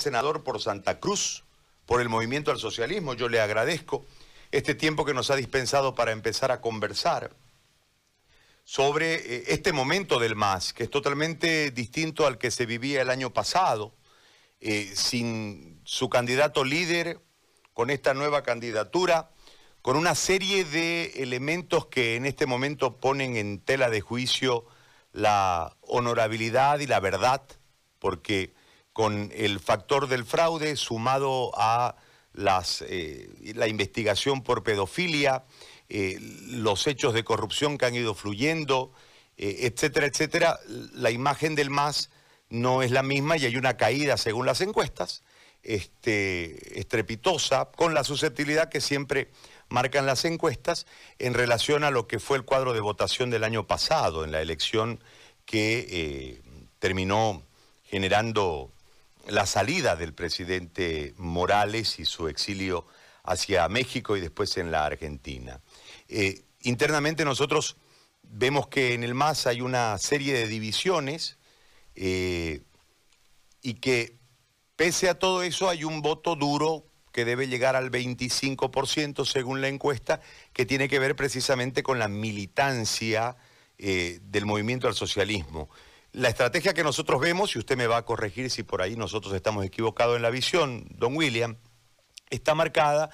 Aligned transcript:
senador 0.00 0.42
por 0.42 0.60
Santa 0.60 0.98
Cruz, 1.00 1.44
por 1.86 2.00
el 2.00 2.08
movimiento 2.08 2.50
al 2.50 2.58
socialismo. 2.58 3.14
Yo 3.14 3.28
le 3.28 3.40
agradezco 3.40 4.04
este 4.50 4.74
tiempo 4.74 5.04
que 5.04 5.14
nos 5.14 5.30
ha 5.30 5.36
dispensado 5.36 5.94
para 5.94 6.12
empezar 6.12 6.50
a 6.50 6.60
conversar 6.60 7.32
sobre 8.64 9.14
eh, 9.14 9.44
este 9.48 9.72
momento 9.72 10.18
del 10.18 10.36
MAS, 10.36 10.72
que 10.72 10.84
es 10.84 10.90
totalmente 10.90 11.70
distinto 11.70 12.26
al 12.26 12.38
que 12.38 12.50
se 12.50 12.66
vivía 12.66 13.02
el 13.02 13.10
año 13.10 13.30
pasado, 13.30 13.92
eh, 14.60 14.92
sin 14.94 15.80
su 15.84 16.08
candidato 16.08 16.64
líder, 16.64 17.20
con 17.72 17.90
esta 17.90 18.14
nueva 18.14 18.42
candidatura, 18.42 19.30
con 19.82 19.96
una 19.96 20.14
serie 20.14 20.64
de 20.64 21.22
elementos 21.22 21.86
que 21.86 22.16
en 22.16 22.26
este 22.26 22.46
momento 22.46 22.98
ponen 22.98 23.36
en 23.36 23.58
tela 23.58 23.88
de 23.88 24.00
juicio 24.00 24.66
la 25.12 25.76
honorabilidad 25.80 26.80
y 26.80 26.86
la 26.86 27.00
verdad, 27.00 27.42
porque 27.98 28.52
con 29.00 29.32
el 29.34 29.60
factor 29.60 30.08
del 30.08 30.26
fraude 30.26 30.76
sumado 30.76 31.52
a 31.54 31.96
las, 32.34 32.84
eh, 32.86 33.30
la 33.54 33.66
investigación 33.66 34.42
por 34.42 34.62
pedofilia, 34.62 35.44
eh, 35.88 36.18
los 36.48 36.86
hechos 36.86 37.14
de 37.14 37.24
corrupción 37.24 37.78
que 37.78 37.86
han 37.86 37.94
ido 37.94 38.14
fluyendo, 38.14 38.92
eh, 39.38 39.60
etcétera, 39.60 40.04
etcétera, 40.04 40.60
la 40.92 41.10
imagen 41.10 41.54
del 41.54 41.70
MAS 41.70 42.10
no 42.50 42.82
es 42.82 42.90
la 42.90 43.02
misma 43.02 43.38
y 43.38 43.46
hay 43.46 43.56
una 43.56 43.78
caída 43.78 44.18
según 44.18 44.44
las 44.44 44.60
encuestas, 44.60 45.22
este, 45.62 46.78
estrepitosa, 46.78 47.70
con 47.74 47.94
la 47.94 48.04
susceptibilidad 48.04 48.68
que 48.68 48.82
siempre 48.82 49.30
marcan 49.70 50.04
las 50.04 50.26
encuestas 50.26 50.86
en 51.18 51.32
relación 51.32 51.84
a 51.84 51.90
lo 51.90 52.06
que 52.06 52.18
fue 52.18 52.36
el 52.36 52.44
cuadro 52.44 52.74
de 52.74 52.80
votación 52.80 53.30
del 53.30 53.44
año 53.44 53.66
pasado, 53.66 54.24
en 54.24 54.30
la 54.30 54.42
elección 54.42 55.02
que 55.46 56.42
terminó 56.80 57.42
generando 57.84 58.70
la 59.30 59.46
salida 59.46 59.96
del 59.96 60.12
presidente 60.12 61.14
Morales 61.16 61.98
y 61.98 62.04
su 62.04 62.28
exilio 62.28 62.86
hacia 63.22 63.68
México 63.68 64.16
y 64.16 64.20
después 64.20 64.56
en 64.56 64.70
la 64.70 64.84
Argentina. 64.84 65.60
Eh, 66.08 66.42
internamente 66.62 67.24
nosotros 67.24 67.76
vemos 68.22 68.68
que 68.68 68.94
en 68.94 69.04
el 69.04 69.14
MAS 69.14 69.46
hay 69.46 69.60
una 69.60 69.96
serie 69.98 70.34
de 70.34 70.46
divisiones 70.46 71.38
eh, 71.94 72.62
y 73.62 73.74
que 73.74 74.16
pese 74.76 75.08
a 75.08 75.18
todo 75.18 75.42
eso 75.42 75.68
hay 75.68 75.84
un 75.84 76.02
voto 76.02 76.36
duro 76.36 76.86
que 77.12 77.24
debe 77.24 77.48
llegar 77.48 77.76
al 77.76 77.90
25% 77.90 79.26
según 79.26 79.60
la 79.60 79.68
encuesta, 79.68 80.20
que 80.52 80.64
tiene 80.64 80.88
que 80.88 80.98
ver 80.98 81.16
precisamente 81.16 81.82
con 81.82 81.98
la 81.98 82.08
militancia 82.08 83.36
eh, 83.78 84.20
del 84.22 84.46
movimiento 84.46 84.86
al 84.88 84.94
socialismo. 84.94 85.68
La 86.12 86.28
estrategia 86.28 86.74
que 86.74 86.82
nosotros 86.82 87.20
vemos, 87.20 87.54
y 87.54 87.60
usted 87.60 87.76
me 87.76 87.86
va 87.86 87.98
a 87.98 88.04
corregir 88.04 88.50
si 88.50 88.64
por 88.64 88.82
ahí 88.82 88.96
nosotros 88.96 89.32
estamos 89.34 89.64
equivocados 89.64 90.16
en 90.16 90.22
la 90.22 90.30
visión, 90.30 90.86
don 90.90 91.16
William, 91.16 91.56
está 92.30 92.54
marcada 92.54 93.10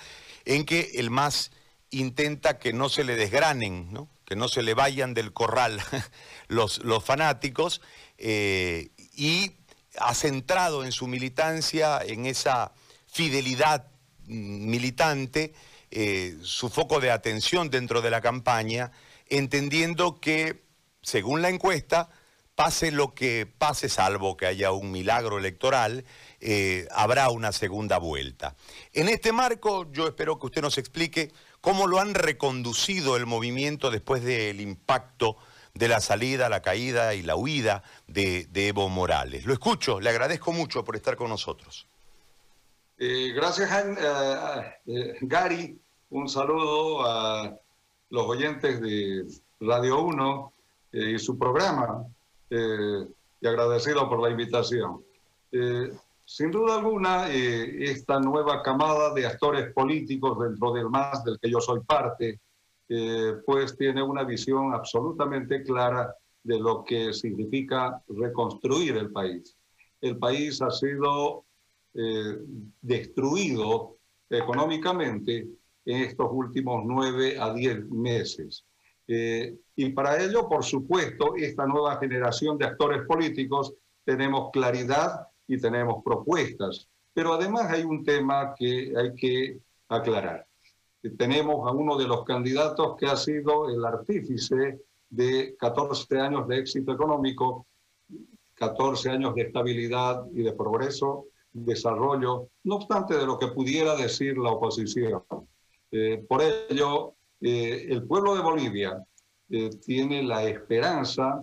en 0.47 0.65
que 0.65 0.93
el 0.95 1.11
MAS 1.11 1.51
intenta 1.91 2.59
que 2.59 2.73
no 2.73 2.89
se 2.89 3.05
le 3.05 3.17
desgranen, 3.17 3.93
¿no? 3.93 4.09
que 4.25 4.35
no 4.35 4.49
se 4.49 4.63
le 4.63 4.73
vayan 4.73 5.13
del 5.13 5.33
corral 5.33 5.81
los, 6.49 6.79
los 6.85 7.05
fanáticos, 7.05 7.83
eh, 8.17 8.91
y 9.15 9.53
ha 9.99 10.15
centrado 10.15 10.85
en 10.85 10.93
su 10.93 11.07
militancia, 11.07 12.01
en 12.03 12.25
esa 12.25 12.73
fidelidad 13.07 13.89
militante, 14.27 15.55
eh, 15.91 16.37
su 16.43 16.71
foco 16.71 17.01
de 17.01 17.11
atención 17.11 17.71
dentro 17.71 18.01
de 18.01 18.11
la 18.11 18.21
campaña, 18.21 18.91
entendiendo 19.29 20.21
que, 20.21 20.65
según 21.03 21.43
la 21.43 21.51
encuesta, 21.51 22.11
pase 22.57 22.91
lo 22.91 23.15
que 23.15 23.47
pase, 23.47 23.89
salvo 23.89 24.37
que 24.37 24.47
haya 24.47 24.73
un 24.73 24.91
milagro 24.91 25.39
electoral, 25.39 26.05
eh, 26.41 26.89
habrá 26.91 27.29
una 27.29 27.53
segunda 27.53 27.99
vuelta. 27.99 28.57
En 28.95 29.09
este 29.09 29.31
marco, 29.31 29.87
yo 29.93 30.09
espero 30.09 30.39
que 30.39 30.47
usted 30.47 30.63
nos 30.63 30.79
explique 30.79 31.31
cómo 31.61 31.87
lo 31.87 32.01
han 32.01 32.15
reconducido 32.15 33.17
el 33.17 33.27
movimiento 33.27 33.91
después 33.91 34.25
del 34.25 34.61
impacto 34.63 35.37
de 35.75 35.89
la 35.89 36.01
salida, 36.01 36.49
la 36.49 36.63
caída 36.63 37.15
y 37.15 37.23
la 37.23 37.37
huida 37.37 37.83
de, 38.07 38.49
Evo 38.55 38.89
Morales. 38.89 39.45
Lo 39.45 39.53
escucho, 39.53 40.01
le 40.01 40.09
agradezco 40.09 40.51
mucho 40.53 40.83
por 40.83 40.97
estar 40.97 41.15
con 41.15 41.29
nosotros. 41.29 41.87
Eh, 42.99 43.33
gracias, 43.35 43.71
eh, 44.87 45.15
Gary. 45.21 45.79
Un 46.09 46.27
saludo 46.31 47.05
a 47.07 47.55
los 48.09 48.27
oyentes 48.27 48.81
de 48.81 49.27
Radio 49.61 50.01
1 50.01 50.53
y 50.93 51.19
su 51.19 51.37
programa. 51.37 52.07
Eh, 52.49 53.07
y 53.41 53.47
agradecido 53.47 54.09
por 54.09 54.23
la 54.23 54.31
invitación. 54.31 55.05
Eh, 55.51 55.91
sin 56.25 56.51
duda 56.51 56.77
alguna, 56.77 57.29
eh, 57.31 57.91
esta 57.91 58.21
nueva 58.21 58.63
camada 58.63 59.13
de 59.13 59.27
actores 59.27 59.73
políticos 59.73 60.39
dentro 60.39 60.73
del 60.73 60.89
MAS, 60.89 61.25
del 61.25 61.39
que 61.41 61.51
yo 61.51 61.61
soy 61.61 61.81
parte, 61.81 62.41
pues 63.45 63.77
tiene 63.77 64.01
una 64.01 64.23
visión 64.23 64.73
absolutamente 64.73 65.65
clara 65.65 66.15
de 66.45 66.61
lo 66.61 66.85
que 66.85 67.13
significa 67.13 68.01
reconstruir 68.07 68.97
el 68.97 69.11
país. 69.11 69.57
El 70.01 70.19
país 70.19 70.63
ha 70.63 70.71
sido 70.71 71.45
destruido 72.81 73.97
económicamente 74.31 75.49
en 75.85 76.03
estos 76.03 76.29
últimos 76.31 76.85
nueve 76.87 77.37
a 77.41 77.53
diez 77.53 77.85
meses. 77.91 78.65
Eh, 79.09 79.57
y 79.77 79.91
para 79.91 80.23
ello, 80.23 80.49
por 80.49 80.65
supuesto, 80.65 81.37
esta 81.37 81.67
nueva 81.67 81.99
generación 81.99 82.59
de 82.59 82.67
actores 82.67 83.03
políticos 83.07 83.75
tenemos 84.05 84.51
claridad 84.53 85.29
y 85.47 85.59
tenemos 85.59 86.03
propuestas. 86.05 86.89
Pero 87.13 87.35
además 87.35 87.71
hay 87.71 87.83
un 87.83 88.05
tema 88.05 88.55
que 88.57 88.93
hay 88.97 89.15
que 89.15 89.59
aclarar. 89.89 90.47
Tenemos 91.17 91.69
a 91.69 91.73
uno 91.73 91.97
de 91.97 92.09
los 92.09 92.25
candidatos 92.25 92.97
que 92.99 93.07
ha 93.07 93.17
sido 93.17 93.69
el 93.69 93.85
artífice 93.85 94.81
de 95.09 95.57
14 95.59 96.19
años 96.19 96.49
de 96.49 96.59
éxito 96.59 96.93
económico, 96.93 97.67
14 98.55 99.11
años 99.11 99.35
de 99.35 99.43
estabilidad 99.43 100.25
y 100.35 100.43
de 100.43 100.53
progreso, 100.53 101.27
desarrollo, 101.53 102.49
no 102.65 102.77
obstante 102.77 103.17
de 103.17 103.27
lo 103.27 103.39
que 103.39 103.49
pudiera 103.49 103.95
decir 103.97 104.37
la 104.37 104.51
oposición. 104.51 105.23
Eh, 105.91 106.25
por 106.29 106.43
ello, 106.43 107.16
eh, 107.41 107.87
el 107.89 108.07
pueblo 108.07 108.35
de 108.35 108.43
Bolivia 108.43 109.03
eh, 109.49 109.71
tiene 109.85 110.23
la 110.23 110.45
esperanza, 110.45 111.43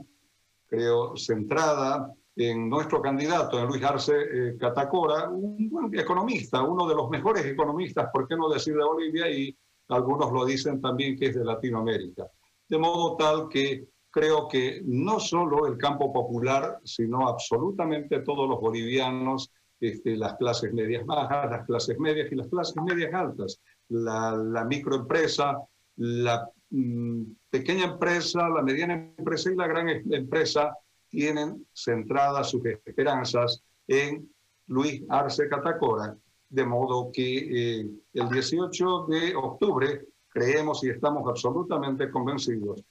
creo, 0.67 1.15
centrada 1.15 2.11
en 2.35 2.67
nuestro 2.67 3.01
candidato, 3.01 3.59
en 3.59 3.67
Luis 3.67 3.83
Arce 3.83 4.13
eh, 4.13 4.57
Catacora, 4.57 5.29
un 5.29 5.69
buen 5.69 5.97
economista, 5.97 6.63
uno 6.63 6.87
de 6.87 6.95
los 6.95 7.09
mejores 7.09 7.45
economistas, 7.45 8.09
¿por 8.11 8.27
qué 8.27 8.35
no 8.35 8.49
decir 8.49 8.75
de 8.75 8.83
Bolivia? 8.83 9.29
Y 9.29 9.55
algunos 9.89 10.31
lo 10.31 10.45
dicen 10.45 10.81
también 10.81 11.17
que 11.17 11.27
es 11.27 11.35
de 11.35 11.45
Latinoamérica. 11.45 12.27
De 12.67 12.77
modo 12.77 13.15
tal 13.15 13.47
que 13.49 13.85
creo 14.09 14.47
que 14.47 14.81
no 14.85 15.19
solo 15.19 15.67
el 15.67 15.77
campo 15.77 16.11
popular, 16.11 16.79
sino 16.83 17.27
absolutamente 17.27 18.19
todos 18.21 18.49
los 18.49 18.59
bolivianos, 18.59 19.51
este, 19.79 20.15
las 20.15 20.35
clases 20.35 20.73
medias 20.73 21.05
bajas, 21.05 21.51
las 21.51 21.65
clases 21.65 21.99
medias 21.99 22.31
y 22.31 22.35
las 22.35 22.47
clases 22.47 22.75
medias 22.83 23.13
altas, 23.13 23.59
la, 23.89 24.31
la 24.35 24.63
microempresa, 24.65 25.57
la 25.97 26.49
mm, 26.69 27.23
pequeña 27.49 27.85
empresa, 27.85 28.49
la 28.49 28.61
mediana 28.61 29.13
empresa 29.17 29.51
y 29.51 29.55
la 29.55 29.67
gran 29.67 29.89
empresa 29.89 30.75
tienen 31.09 31.65
centradas 31.73 32.49
sus 32.49 32.65
esperanzas 32.65 33.63
en 33.87 34.29
Luis 34.67 35.03
Arce 35.09 35.47
Catacora, 35.47 36.15
de 36.49 36.65
modo 36.65 37.11
que 37.11 37.79
eh, 37.79 37.87
el 38.13 38.29
18 38.29 39.05
de 39.09 39.35
octubre 39.35 40.07
creemos 40.29 40.83
y 40.83 40.89
estamos 40.89 41.27
absolutamente 41.27 42.09
convencidos 42.09 42.83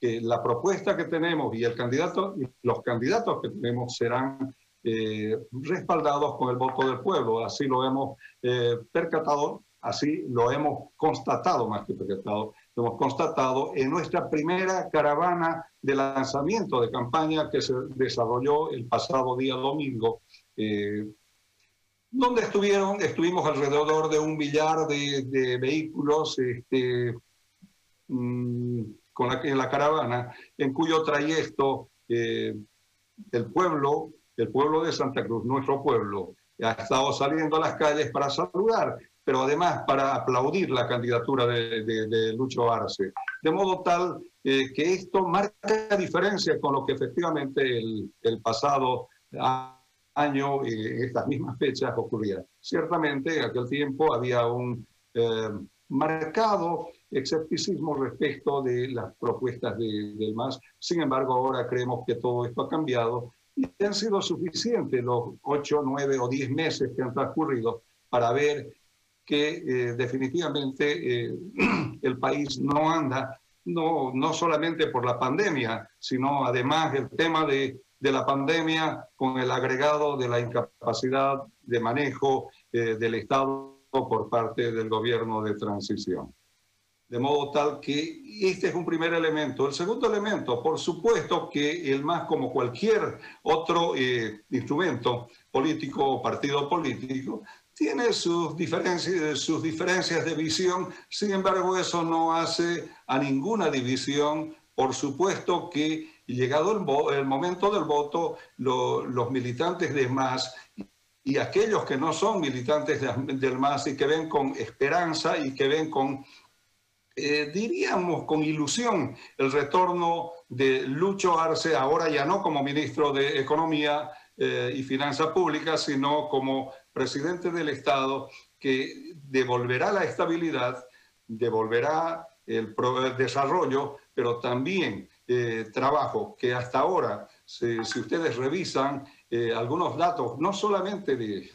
que 0.00 0.20
la 0.20 0.42
propuesta 0.42 0.96
que 0.96 1.04
tenemos 1.04 1.54
y 1.54 1.64
el 1.64 1.74
candidato 1.74 2.34
y 2.38 2.46
los 2.62 2.82
candidatos 2.82 3.40
que 3.42 3.50
tenemos 3.50 3.96
serán 3.96 4.54
eh, 4.82 5.36
respaldados 5.50 6.36
con 6.36 6.50
el 6.50 6.56
voto 6.56 6.86
del 6.86 7.00
pueblo. 7.00 7.44
Así 7.44 7.66
lo 7.66 7.84
hemos 7.84 8.16
eh, 8.42 8.76
percatado 8.92 9.64
Así 9.86 10.24
lo 10.30 10.50
hemos 10.50 10.90
constatado, 10.96 11.68
más 11.68 11.86
que 11.86 11.94
percatado, 11.94 12.54
lo 12.74 12.86
hemos 12.86 12.98
constatado 12.98 13.70
en 13.76 13.88
nuestra 13.88 14.28
primera 14.28 14.90
caravana 14.90 15.64
de 15.80 15.94
lanzamiento 15.94 16.80
de 16.80 16.90
campaña 16.90 17.48
que 17.48 17.62
se 17.62 17.72
desarrolló 17.94 18.72
el 18.72 18.86
pasado 18.86 19.36
día 19.36 19.54
domingo, 19.54 20.22
eh, 20.56 21.06
donde 22.10 22.42
estuvieron, 22.42 23.00
estuvimos 23.00 23.46
alrededor 23.46 24.10
de 24.10 24.18
un 24.18 24.36
billar 24.36 24.88
de, 24.88 25.56
vehículos 25.60 26.36
este, 26.40 27.14
mm, 28.08 28.80
en 29.44 29.58
la 29.58 29.70
caravana, 29.70 30.34
en 30.58 30.72
cuyo 30.72 31.04
trayecto 31.04 31.90
eh, 32.08 32.56
el 33.30 33.52
pueblo, 33.52 34.10
el 34.36 34.48
pueblo 34.50 34.82
de 34.82 34.90
Santa 34.90 35.24
Cruz, 35.24 35.44
nuestro 35.44 35.80
pueblo, 35.80 36.34
ha 36.60 36.72
estado 36.72 37.12
saliendo 37.12 37.54
a 37.56 37.60
las 37.60 37.76
calles 37.76 38.10
para 38.10 38.30
saludar 38.30 38.98
pero 39.26 39.42
además 39.42 39.82
para 39.88 40.14
aplaudir 40.14 40.70
la 40.70 40.86
candidatura 40.86 41.46
de, 41.48 42.32
Lucho 42.36 42.72
Arce. 42.72 43.12
De 43.42 43.50
modo 43.50 43.82
tal 43.82 44.20
eh, 44.44 44.72
que 44.72 44.94
esto 44.94 45.26
marca 45.26 45.96
diferencia 45.98 46.60
con 46.60 46.74
lo 46.74 46.86
que 46.86 46.92
efectivamente 46.92 47.76
el, 47.76 48.40
pasado 48.40 49.08
año, 50.14 50.64
en 50.64 51.04
estas 51.04 51.26
mismas 51.26 51.58
fechas, 51.58 51.92
ocurría. 51.96 52.40
Ciertamente, 52.60 53.36
en 53.36 53.46
aquel 53.46 53.68
tiempo 53.68 54.14
había 54.14 54.46
un 54.46 54.86
eh, 55.14 55.50
marcado 55.88 56.90
escepticismo 57.10 57.96
respecto 57.96 58.62
de 58.62 58.92
las 58.92 59.12
propuestas 59.18 59.76
del 59.76 60.34
MAS. 60.36 60.60
Sin 60.78 61.02
embargo, 61.02 61.34
ahora 61.34 61.66
creemos 61.66 62.04
que 62.06 62.14
todo 62.14 62.46
esto 62.46 62.62
ha 62.62 62.68
cambiado 62.68 63.32
y 63.56 63.66
han 63.84 63.92
sido 63.92 64.22
suficientes 64.22 65.02
los 65.02 65.34
ocho, 65.42 65.82
nueve 65.84 66.16
o 66.16 66.28
diez 66.28 66.48
meses 66.48 66.92
que 66.94 67.02
han 67.02 67.12
transcurrido 67.12 67.82
para 68.08 68.30
ver 68.32 68.72
que 69.26 69.48
eh, 69.56 69.94
definitivamente 69.94 71.24
eh, 71.26 71.34
el 72.02 72.18
país 72.18 72.58
no 72.60 72.88
anda, 72.88 73.40
no, 73.64 74.12
no 74.14 74.32
solamente 74.32 74.86
por 74.86 75.04
la 75.04 75.18
pandemia, 75.18 75.90
sino 75.98 76.46
además 76.46 76.94
el 76.94 77.10
tema 77.10 77.44
de, 77.44 77.80
de 77.98 78.12
la 78.12 78.24
pandemia 78.24 79.04
con 79.16 79.38
el 79.38 79.50
agregado 79.50 80.16
de 80.16 80.28
la 80.28 80.38
incapacidad 80.38 81.42
de 81.62 81.80
manejo 81.80 82.50
eh, 82.72 82.94
del 82.94 83.16
Estado 83.16 83.74
por 83.90 84.28
parte 84.30 84.70
del 84.70 84.88
gobierno 84.88 85.42
de 85.42 85.54
transición. 85.54 86.32
De 87.08 87.18
modo 87.18 87.50
tal 87.50 87.80
que 87.80 88.20
este 88.42 88.68
es 88.68 88.74
un 88.74 88.84
primer 88.84 89.14
elemento. 89.14 89.66
El 89.66 89.72
segundo 89.72 90.08
elemento, 90.08 90.60
por 90.60 90.78
supuesto 90.78 91.48
que 91.48 91.92
el 91.92 92.04
MAS, 92.04 92.26
como 92.26 92.52
cualquier 92.52 93.18
otro 93.42 93.94
instrumento 94.50 95.28
político 95.52 96.04
o 96.04 96.20
partido 96.20 96.68
político, 96.68 97.42
tiene 97.76 98.10
sus 98.14 98.56
diferencias, 98.56 99.38
sus 99.38 99.62
diferencias 99.62 100.24
de 100.24 100.34
visión, 100.34 100.88
sin 101.10 101.32
embargo 101.32 101.76
eso 101.76 102.02
no 102.02 102.34
hace 102.34 102.88
a 103.06 103.18
ninguna 103.18 103.70
división. 103.70 104.56
Por 104.74 104.94
supuesto 104.94 105.68
que 105.68 106.10
llegado 106.26 106.72
el, 107.12 107.24
momento 107.26 107.70
del 107.70 107.84
voto, 107.84 108.38
los 108.56 109.30
militantes 109.30 109.94
de 109.94 110.08
MAS 110.08 110.54
y 111.22 111.36
aquellos 111.36 111.84
que 111.84 111.98
no 111.98 112.14
son 112.14 112.40
militantes 112.40 113.00
del 113.00 113.58
MAS 113.58 113.86
y 113.88 113.96
que 113.96 114.06
ven 114.06 114.28
con 114.28 114.54
esperanza 114.56 115.36
y 115.36 115.54
que 115.54 115.68
ven 115.68 115.90
con, 115.90 116.24
eh, 117.14 117.50
diríamos, 117.52 118.24
con 118.24 118.42
ilusión 118.42 119.14
el 119.36 119.52
retorno 119.52 120.32
de 120.48 120.82
Lucho 120.82 121.38
Arce, 121.38 121.76
ahora 121.76 122.08
ya 122.08 122.24
no 122.24 122.42
como 122.42 122.62
ministro 122.62 123.12
de 123.12 123.38
Economía 123.38 124.10
eh, 124.36 124.72
y 124.74 124.82
Finanzas 124.82 125.28
Públicas, 125.28 125.82
sino 125.82 126.28
como 126.28 126.72
presidente 126.96 127.50
del 127.50 127.68
Estado 127.68 128.30
que 128.58 129.12
devolverá 129.22 129.92
la 129.92 130.04
estabilidad, 130.04 130.82
devolverá 131.26 132.26
el, 132.46 132.74
desarrollo, 133.18 133.98
pero 134.14 134.40
también 134.40 135.06
eh, 135.26 135.66
trabajo 135.70 136.34
que 136.38 136.54
hasta 136.54 136.78
ahora, 136.78 137.28
si, 137.44 137.78
ustedes 137.80 138.36
revisan 138.36 139.04
eh, 139.28 139.52
algunos 139.54 139.98
datos, 139.98 140.38
no 140.38 140.54
solamente 140.54 141.16
de, 141.16 141.50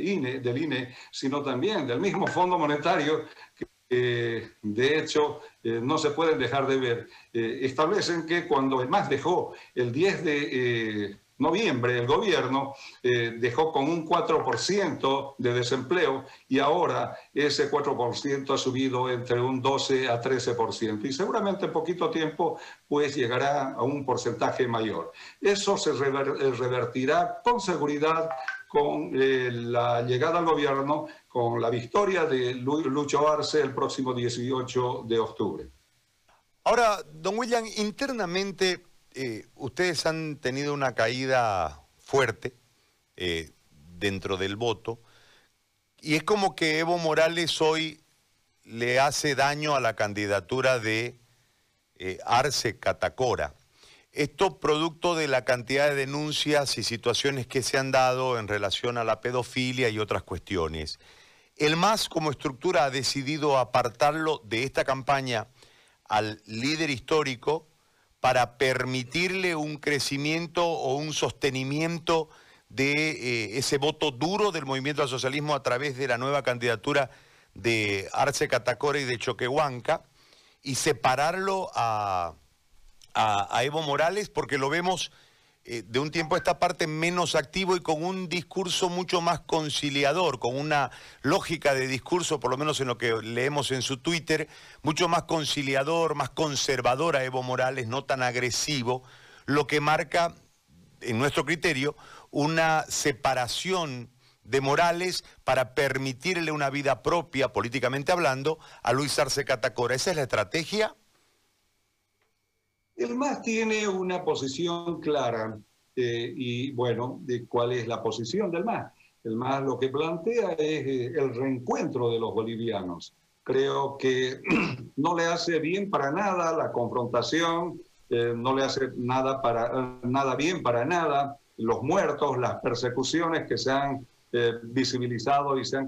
INE, 0.00 0.38
del 0.38 0.58
INE, 0.58 0.94
sino 1.10 1.42
también 1.42 1.88
del 1.88 1.98
mismo 1.98 2.28
Fondo 2.28 2.56
Monetario, 2.56 3.24
que 3.52 4.52
de 4.62 4.98
hecho 4.98 5.40
eh, 5.64 5.80
no 5.82 5.98
se 5.98 6.10
pueden 6.10 6.38
dejar 6.38 6.68
de 6.68 6.76
ver, 6.76 7.08
establecen 7.32 8.26
que 8.26 8.46
cuando 8.46 8.86
MAS 8.86 9.10
dejó 9.10 9.54
el 9.74 9.90
10 9.90 10.24
de 10.24 11.23
noviembre 11.38 11.98
el 11.98 12.06
gobierno 12.06 12.74
eh, 13.02 13.34
dejó 13.38 13.72
con 13.72 13.88
un 13.88 14.06
4% 14.06 15.34
de 15.38 15.52
desempleo 15.52 16.24
y 16.48 16.58
ahora 16.60 17.16
ese 17.32 17.70
4% 17.70 18.54
ha 18.54 18.58
subido 18.58 19.10
entre 19.10 19.40
un 19.40 19.60
12 19.60 20.08
a 20.08 20.20
13% 20.20 21.04
y 21.04 21.12
seguramente 21.12 21.66
en 21.66 21.72
poquito 21.72 22.10
tiempo 22.10 22.58
pues 22.86 23.14
llegará 23.16 23.72
a 23.72 23.82
un 23.82 24.04
porcentaje 24.04 24.68
mayor. 24.68 25.12
Eso 25.40 25.76
se 25.76 25.90
eh, 25.90 25.94
revertirá 25.94 27.40
con 27.42 27.60
seguridad 27.60 28.30
con 28.68 29.12
eh, 29.14 29.50
la 29.52 30.02
llegada 30.02 30.40
al 30.40 30.46
gobierno, 30.46 31.06
con 31.28 31.60
la 31.60 31.70
victoria 31.70 32.24
de 32.24 32.54
Lucho 32.54 33.28
Arce 33.28 33.60
el 33.60 33.72
próximo 33.72 34.12
18 34.12 35.04
de 35.06 35.18
octubre. 35.20 35.70
Ahora, 36.64 36.98
don 37.12 37.38
William, 37.38 37.64
internamente 37.76 38.84
eh, 39.14 39.46
ustedes 39.54 40.06
han 40.06 40.36
tenido 40.36 40.74
una 40.74 40.96
caída 40.96 41.86
fuerte 41.98 42.56
eh, 43.16 43.52
dentro 43.70 44.36
del 44.36 44.56
voto 44.56 45.00
y 46.00 46.16
es 46.16 46.24
como 46.24 46.56
que 46.56 46.80
Evo 46.80 46.98
Morales 46.98 47.62
hoy 47.62 48.02
le 48.64 48.98
hace 48.98 49.36
daño 49.36 49.76
a 49.76 49.80
la 49.80 49.94
candidatura 49.94 50.80
de 50.80 51.20
eh, 51.96 52.18
Arce 52.26 52.78
Catacora. 52.80 53.54
Esto 54.10 54.58
producto 54.58 55.14
de 55.14 55.28
la 55.28 55.44
cantidad 55.44 55.88
de 55.88 55.94
denuncias 55.94 56.76
y 56.76 56.82
situaciones 56.82 57.46
que 57.46 57.62
se 57.62 57.78
han 57.78 57.92
dado 57.92 58.38
en 58.38 58.48
relación 58.48 58.98
a 58.98 59.04
la 59.04 59.20
pedofilia 59.20 59.88
y 59.90 60.00
otras 60.00 60.24
cuestiones. 60.24 60.98
El 61.56 61.76
MAS 61.76 62.08
como 62.08 62.32
estructura 62.32 62.84
ha 62.84 62.90
decidido 62.90 63.58
apartarlo 63.58 64.42
de 64.44 64.64
esta 64.64 64.84
campaña 64.84 65.46
al 66.04 66.42
líder 66.46 66.90
histórico 66.90 67.68
para 68.24 68.56
permitirle 68.56 69.54
un 69.54 69.76
crecimiento 69.76 70.66
o 70.66 70.94
un 70.94 71.12
sostenimiento 71.12 72.30
de 72.70 73.10
eh, 73.10 73.58
ese 73.58 73.76
voto 73.76 74.12
duro 74.12 74.50
del 74.50 74.64
movimiento 74.64 75.02
al 75.02 75.10
socialismo 75.10 75.54
a 75.54 75.62
través 75.62 75.98
de 75.98 76.08
la 76.08 76.16
nueva 76.16 76.42
candidatura 76.42 77.10
de 77.52 78.08
Arce 78.14 78.48
Catacora 78.48 78.98
y 78.98 79.04
de 79.04 79.18
Choquehuanca 79.18 80.04
y 80.62 80.76
separarlo 80.76 81.70
a, 81.74 82.32
a 83.12 83.62
Evo 83.62 83.82
Morales 83.82 84.30
porque 84.30 84.56
lo 84.56 84.70
vemos 84.70 85.12
eh, 85.66 85.82
de 85.86 85.98
un 85.98 86.10
tiempo 86.10 86.34
a 86.34 86.38
esta 86.38 86.58
parte 86.58 86.86
menos 86.86 87.34
activo 87.34 87.74
y 87.74 87.80
con 87.80 88.04
un 88.04 88.28
discurso 88.28 88.90
mucho 88.90 89.22
más 89.22 89.40
conciliador, 89.40 90.38
con 90.38 90.56
una 90.58 90.90
lógica 91.22 91.72
de 91.72 91.86
discurso, 91.86 92.38
por 92.38 92.50
lo 92.50 92.58
menos 92.58 92.80
en 92.80 92.88
lo 92.88 92.98
que 92.98 93.14
leemos 93.22 93.70
en 93.70 93.80
su 93.80 93.96
Twitter, 93.96 94.48
mucho 94.82 95.08
más 95.08 95.22
conciliador, 95.22 96.16
más 96.16 96.28
conservador 96.28 97.16
a 97.16 97.24
Evo 97.24 97.42
Morales, 97.42 97.86
no 97.86 98.04
tan 98.04 98.22
agresivo, 98.22 99.04
lo 99.46 99.66
que 99.66 99.80
marca, 99.80 100.34
en 101.00 101.18
nuestro 101.18 101.46
criterio, 101.46 101.96
una 102.30 102.84
separación 102.88 104.10
de 104.42 104.60
Morales 104.60 105.24
para 105.44 105.74
permitirle 105.74 106.52
una 106.52 106.68
vida 106.68 107.02
propia, 107.02 107.54
políticamente 107.54 108.12
hablando, 108.12 108.58
a 108.82 108.92
Luis 108.92 109.18
Arce 109.18 109.46
Catacora. 109.46 109.94
¿Esa 109.94 110.10
es 110.10 110.16
la 110.16 110.22
estrategia? 110.22 110.94
El 112.96 113.16
MAS 113.16 113.42
tiene 113.42 113.88
una 113.88 114.24
posición 114.24 115.00
clara 115.00 115.58
eh, 115.96 116.32
y 116.36 116.72
bueno, 116.72 117.18
de 117.22 117.46
cuál 117.46 117.72
es 117.72 117.88
la 117.88 118.02
posición 118.02 118.50
del 118.50 118.64
MAS. 118.64 118.92
El 119.24 119.36
MAS 119.36 119.62
lo 119.62 119.78
que 119.78 119.88
plantea 119.88 120.52
es 120.52 120.86
eh, 120.86 121.06
el 121.06 121.34
reencuentro 121.34 122.10
de 122.10 122.20
los 122.20 122.32
bolivianos. 122.32 123.14
Creo 123.42 123.98
que 123.98 124.40
no 124.96 125.16
le 125.16 125.26
hace 125.26 125.58
bien 125.58 125.90
para 125.90 126.12
nada 126.12 126.56
la 126.56 126.70
confrontación, 126.70 127.80
eh, 128.10 128.32
no 128.36 128.54
le 128.54 128.62
hace 128.62 128.90
nada, 128.96 129.42
para, 129.42 129.98
nada 130.02 130.36
bien 130.36 130.62
para 130.62 130.84
nada 130.84 131.36
los 131.56 131.82
muertos, 131.82 132.38
las 132.38 132.56
persecuciones 132.56 133.46
que 133.48 133.58
se 133.58 133.70
han 133.70 134.06
visibilizado 134.64 135.56
y 135.56 135.64
se 135.64 135.76
han 135.76 135.86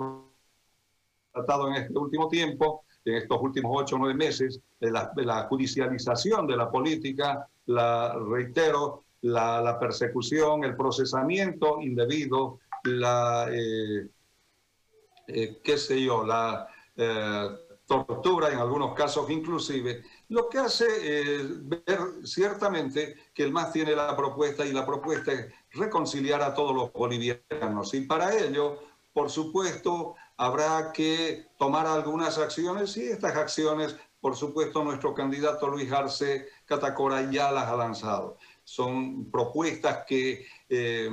tratado 1.32 1.66
en 1.66 1.74
este 1.74 1.98
último 1.98 2.28
tiempo 2.28 2.85
en 3.06 3.14
estos 3.14 3.40
últimos 3.40 3.72
ocho 3.74 3.96
o 3.96 3.98
nueve 4.00 4.14
meses, 4.14 4.60
de 4.80 4.90
la, 4.90 5.46
judicialización 5.48 6.46
de 6.46 6.56
la 6.56 6.70
política, 6.70 7.48
la 7.66 8.14
reitero, 8.28 9.04
la, 9.22 9.78
persecución, 9.80 10.64
el 10.64 10.76
procesamiento 10.76 11.80
indebido, 11.80 12.58
la, 12.82 13.48
eh, 13.50 14.08
eh, 15.28 15.60
qué 15.62 15.78
sé 15.78 16.02
yo, 16.02 16.26
la 16.26 16.66
eh, 16.96 17.48
tortura 17.86 18.50
en 18.50 18.58
algunos 18.58 18.92
casos 18.94 19.30
inclusive, 19.30 20.02
lo 20.28 20.48
que 20.48 20.58
hace 20.58 20.84
ver 21.62 22.24
ciertamente 22.24 23.14
que 23.32 23.44
el 23.44 23.52
MAS 23.52 23.72
tiene 23.72 23.94
la 23.94 24.16
propuesta 24.16 24.66
y 24.66 24.72
la 24.72 24.84
propuesta 24.84 25.32
es 25.32 25.46
reconciliar 25.70 26.42
a 26.42 26.52
todos 26.52 26.74
los 26.74 26.92
bolivianos. 26.92 27.94
Y 27.94 28.00
para 28.00 28.36
ello, 28.36 28.80
por 29.12 29.30
supuesto, 29.30 30.16
habrá 30.36 30.92
que 30.92 31.46
tomar 31.58 31.86
algunas 31.86 32.38
acciones 32.38 32.96
y 32.96 33.06
estas 33.06 33.36
acciones, 33.36 33.96
por 34.20 34.36
supuesto, 34.36 34.84
nuestro 34.84 35.14
candidato 35.14 35.68
Luis 35.68 35.90
Arce 35.92 36.48
Catacora 36.64 37.30
ya 37.30 37.50
las 37.52 37.66
ha 37.66 37.76
lanzado. 37.76 38.38
Son 38.64 39.30
propuestas 39.30 40.04
que 40.06 40.46
eh, 40.68 41.10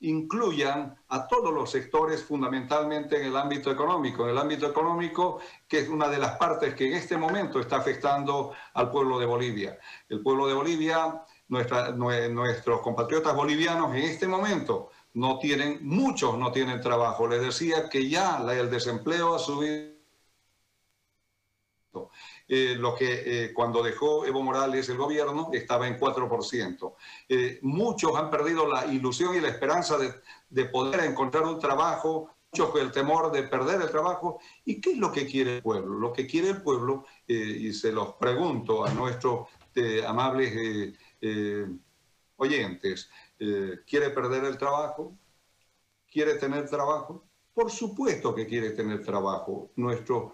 incluyan 0.00 0.96
a 1.08 1.26
todos 1.26 1.52
los 1.52 1.70
sectores, 1.70 2.22
fundamentalmente 2.22 3.18
en 3.18 3.26
el 3.26 3.36
ámbito 3.36 3.70
económico. 3.70 4.24
En 4.24 4.30
el 4.30 4.38
ámbito 4.38 4.66
económico, 4.66 5.40
que 5.66 5.78
es 5.78 5.88
una 5.88 6.08
de 6.08 6.18
las 6.18 6.36
partes 6.36 6.74
que 6.74 6.86
en 6.86 6.94
este 6.94 7.16
momento 7.16 7.58
está 7.58 7.76
afectando 7.76 8.52
al 8.74 8.90
pueblo 8.90 9.18
de 9.18 9.26
Bolivia. 9.26 9.78
El 10.08 10.20
pueblo 10.20 10.46
de 10.46 10.54
Bolivia, 10.54 11.24
nuestros 11.48 12.80
compatriotas 12.80 13.34
bolivianos 13.34 13.94
en 13.94 14.02
este 14.02 14.26
momento 14.28 14.90
no 15.14 15.38
tienen, 15.38 15.78
muchos 15.82 16.36
no 16.38 16.52
tienen 16.52 16.80
trabajo. 16.80 17.26
Les 17.26 17.40
decía 17.40 17.88
que 17.88 18.08
ya 18.08 18.44
el 18.52 18.70
desempleo 18.70 19.34
ha 19.34 19.38
subido. 19.38 19.94
eh, 22.48 22.74
lo 22.76 22.94
que 22.94 23.22
eh, 23.44 23.52
cuando 23.54 23.82
dejó 23.82 24.26
Evo 24.26 24.42
Morales 24.42 24.88
el 24.88 24.96
gobierno 24.96 25.50
estaba 25.52 25.86
en 25.86 25.98
4%. 25.98 26.94
Eh, 27.28 27.58
muchos 27.62 28.14
han 28.16 28.30
perdido 28.30 28.66
la 28.66 28.86
ilusión 28.86 29.34
y 29.34 29.40
la 29.40 29.48
esperanza 29.48 29.96
de, 29.96 30.12
de 30.50 30.64
poder 30.66 31.00
encontrar 31.04 31.44
un 31.44 31.58
trabajo, 31.60 32.30
muchos 32.52 32.70
con 32.70 32.80
el 32.82 32.90
temor 32.90 33.30
de 33.30 33.44
perder 33.44 33.80
el 33.82 33.90
trabajo. 33.90 34.40
¿Y 34.64 34.80
qué 34.80 34.92
es 34.92 34.98
lo 34.98 35.12
que 35.12 35.26
quiere 35.26 35.56
el 35.56 35.62
pueblo? 35.62 35.94
Lo 35.94 36.12
que 36.12 36.26
quiere 36.26 36.50
el 36.50 36.62
pueblo, 36.62 37.04
y 37.26 37.72
se 37.72 37.92
los 37.92 38.14
pregunto 38.14 38.84
a 38.84 38.92
nuestros 38.92 39.48
amables 40.06 40.94
oyentes, 42.36 43.10
¿quiere 43.38 44.10
perder 44.10 44.44
el 44.44 44.58
trabajo? 44.58 45.16
¿Quiere 46.10 46.34
tener 46.34 46.68
trabajo? 46.68 47.24
Por 47.54 47.70
supuesto 47.70 48.34
que 48.34 48.46
quiere 48.46 48.70
tener 48.70 49.04
trabajo. 49.04 49.70
Nuestros, 49.76 50.32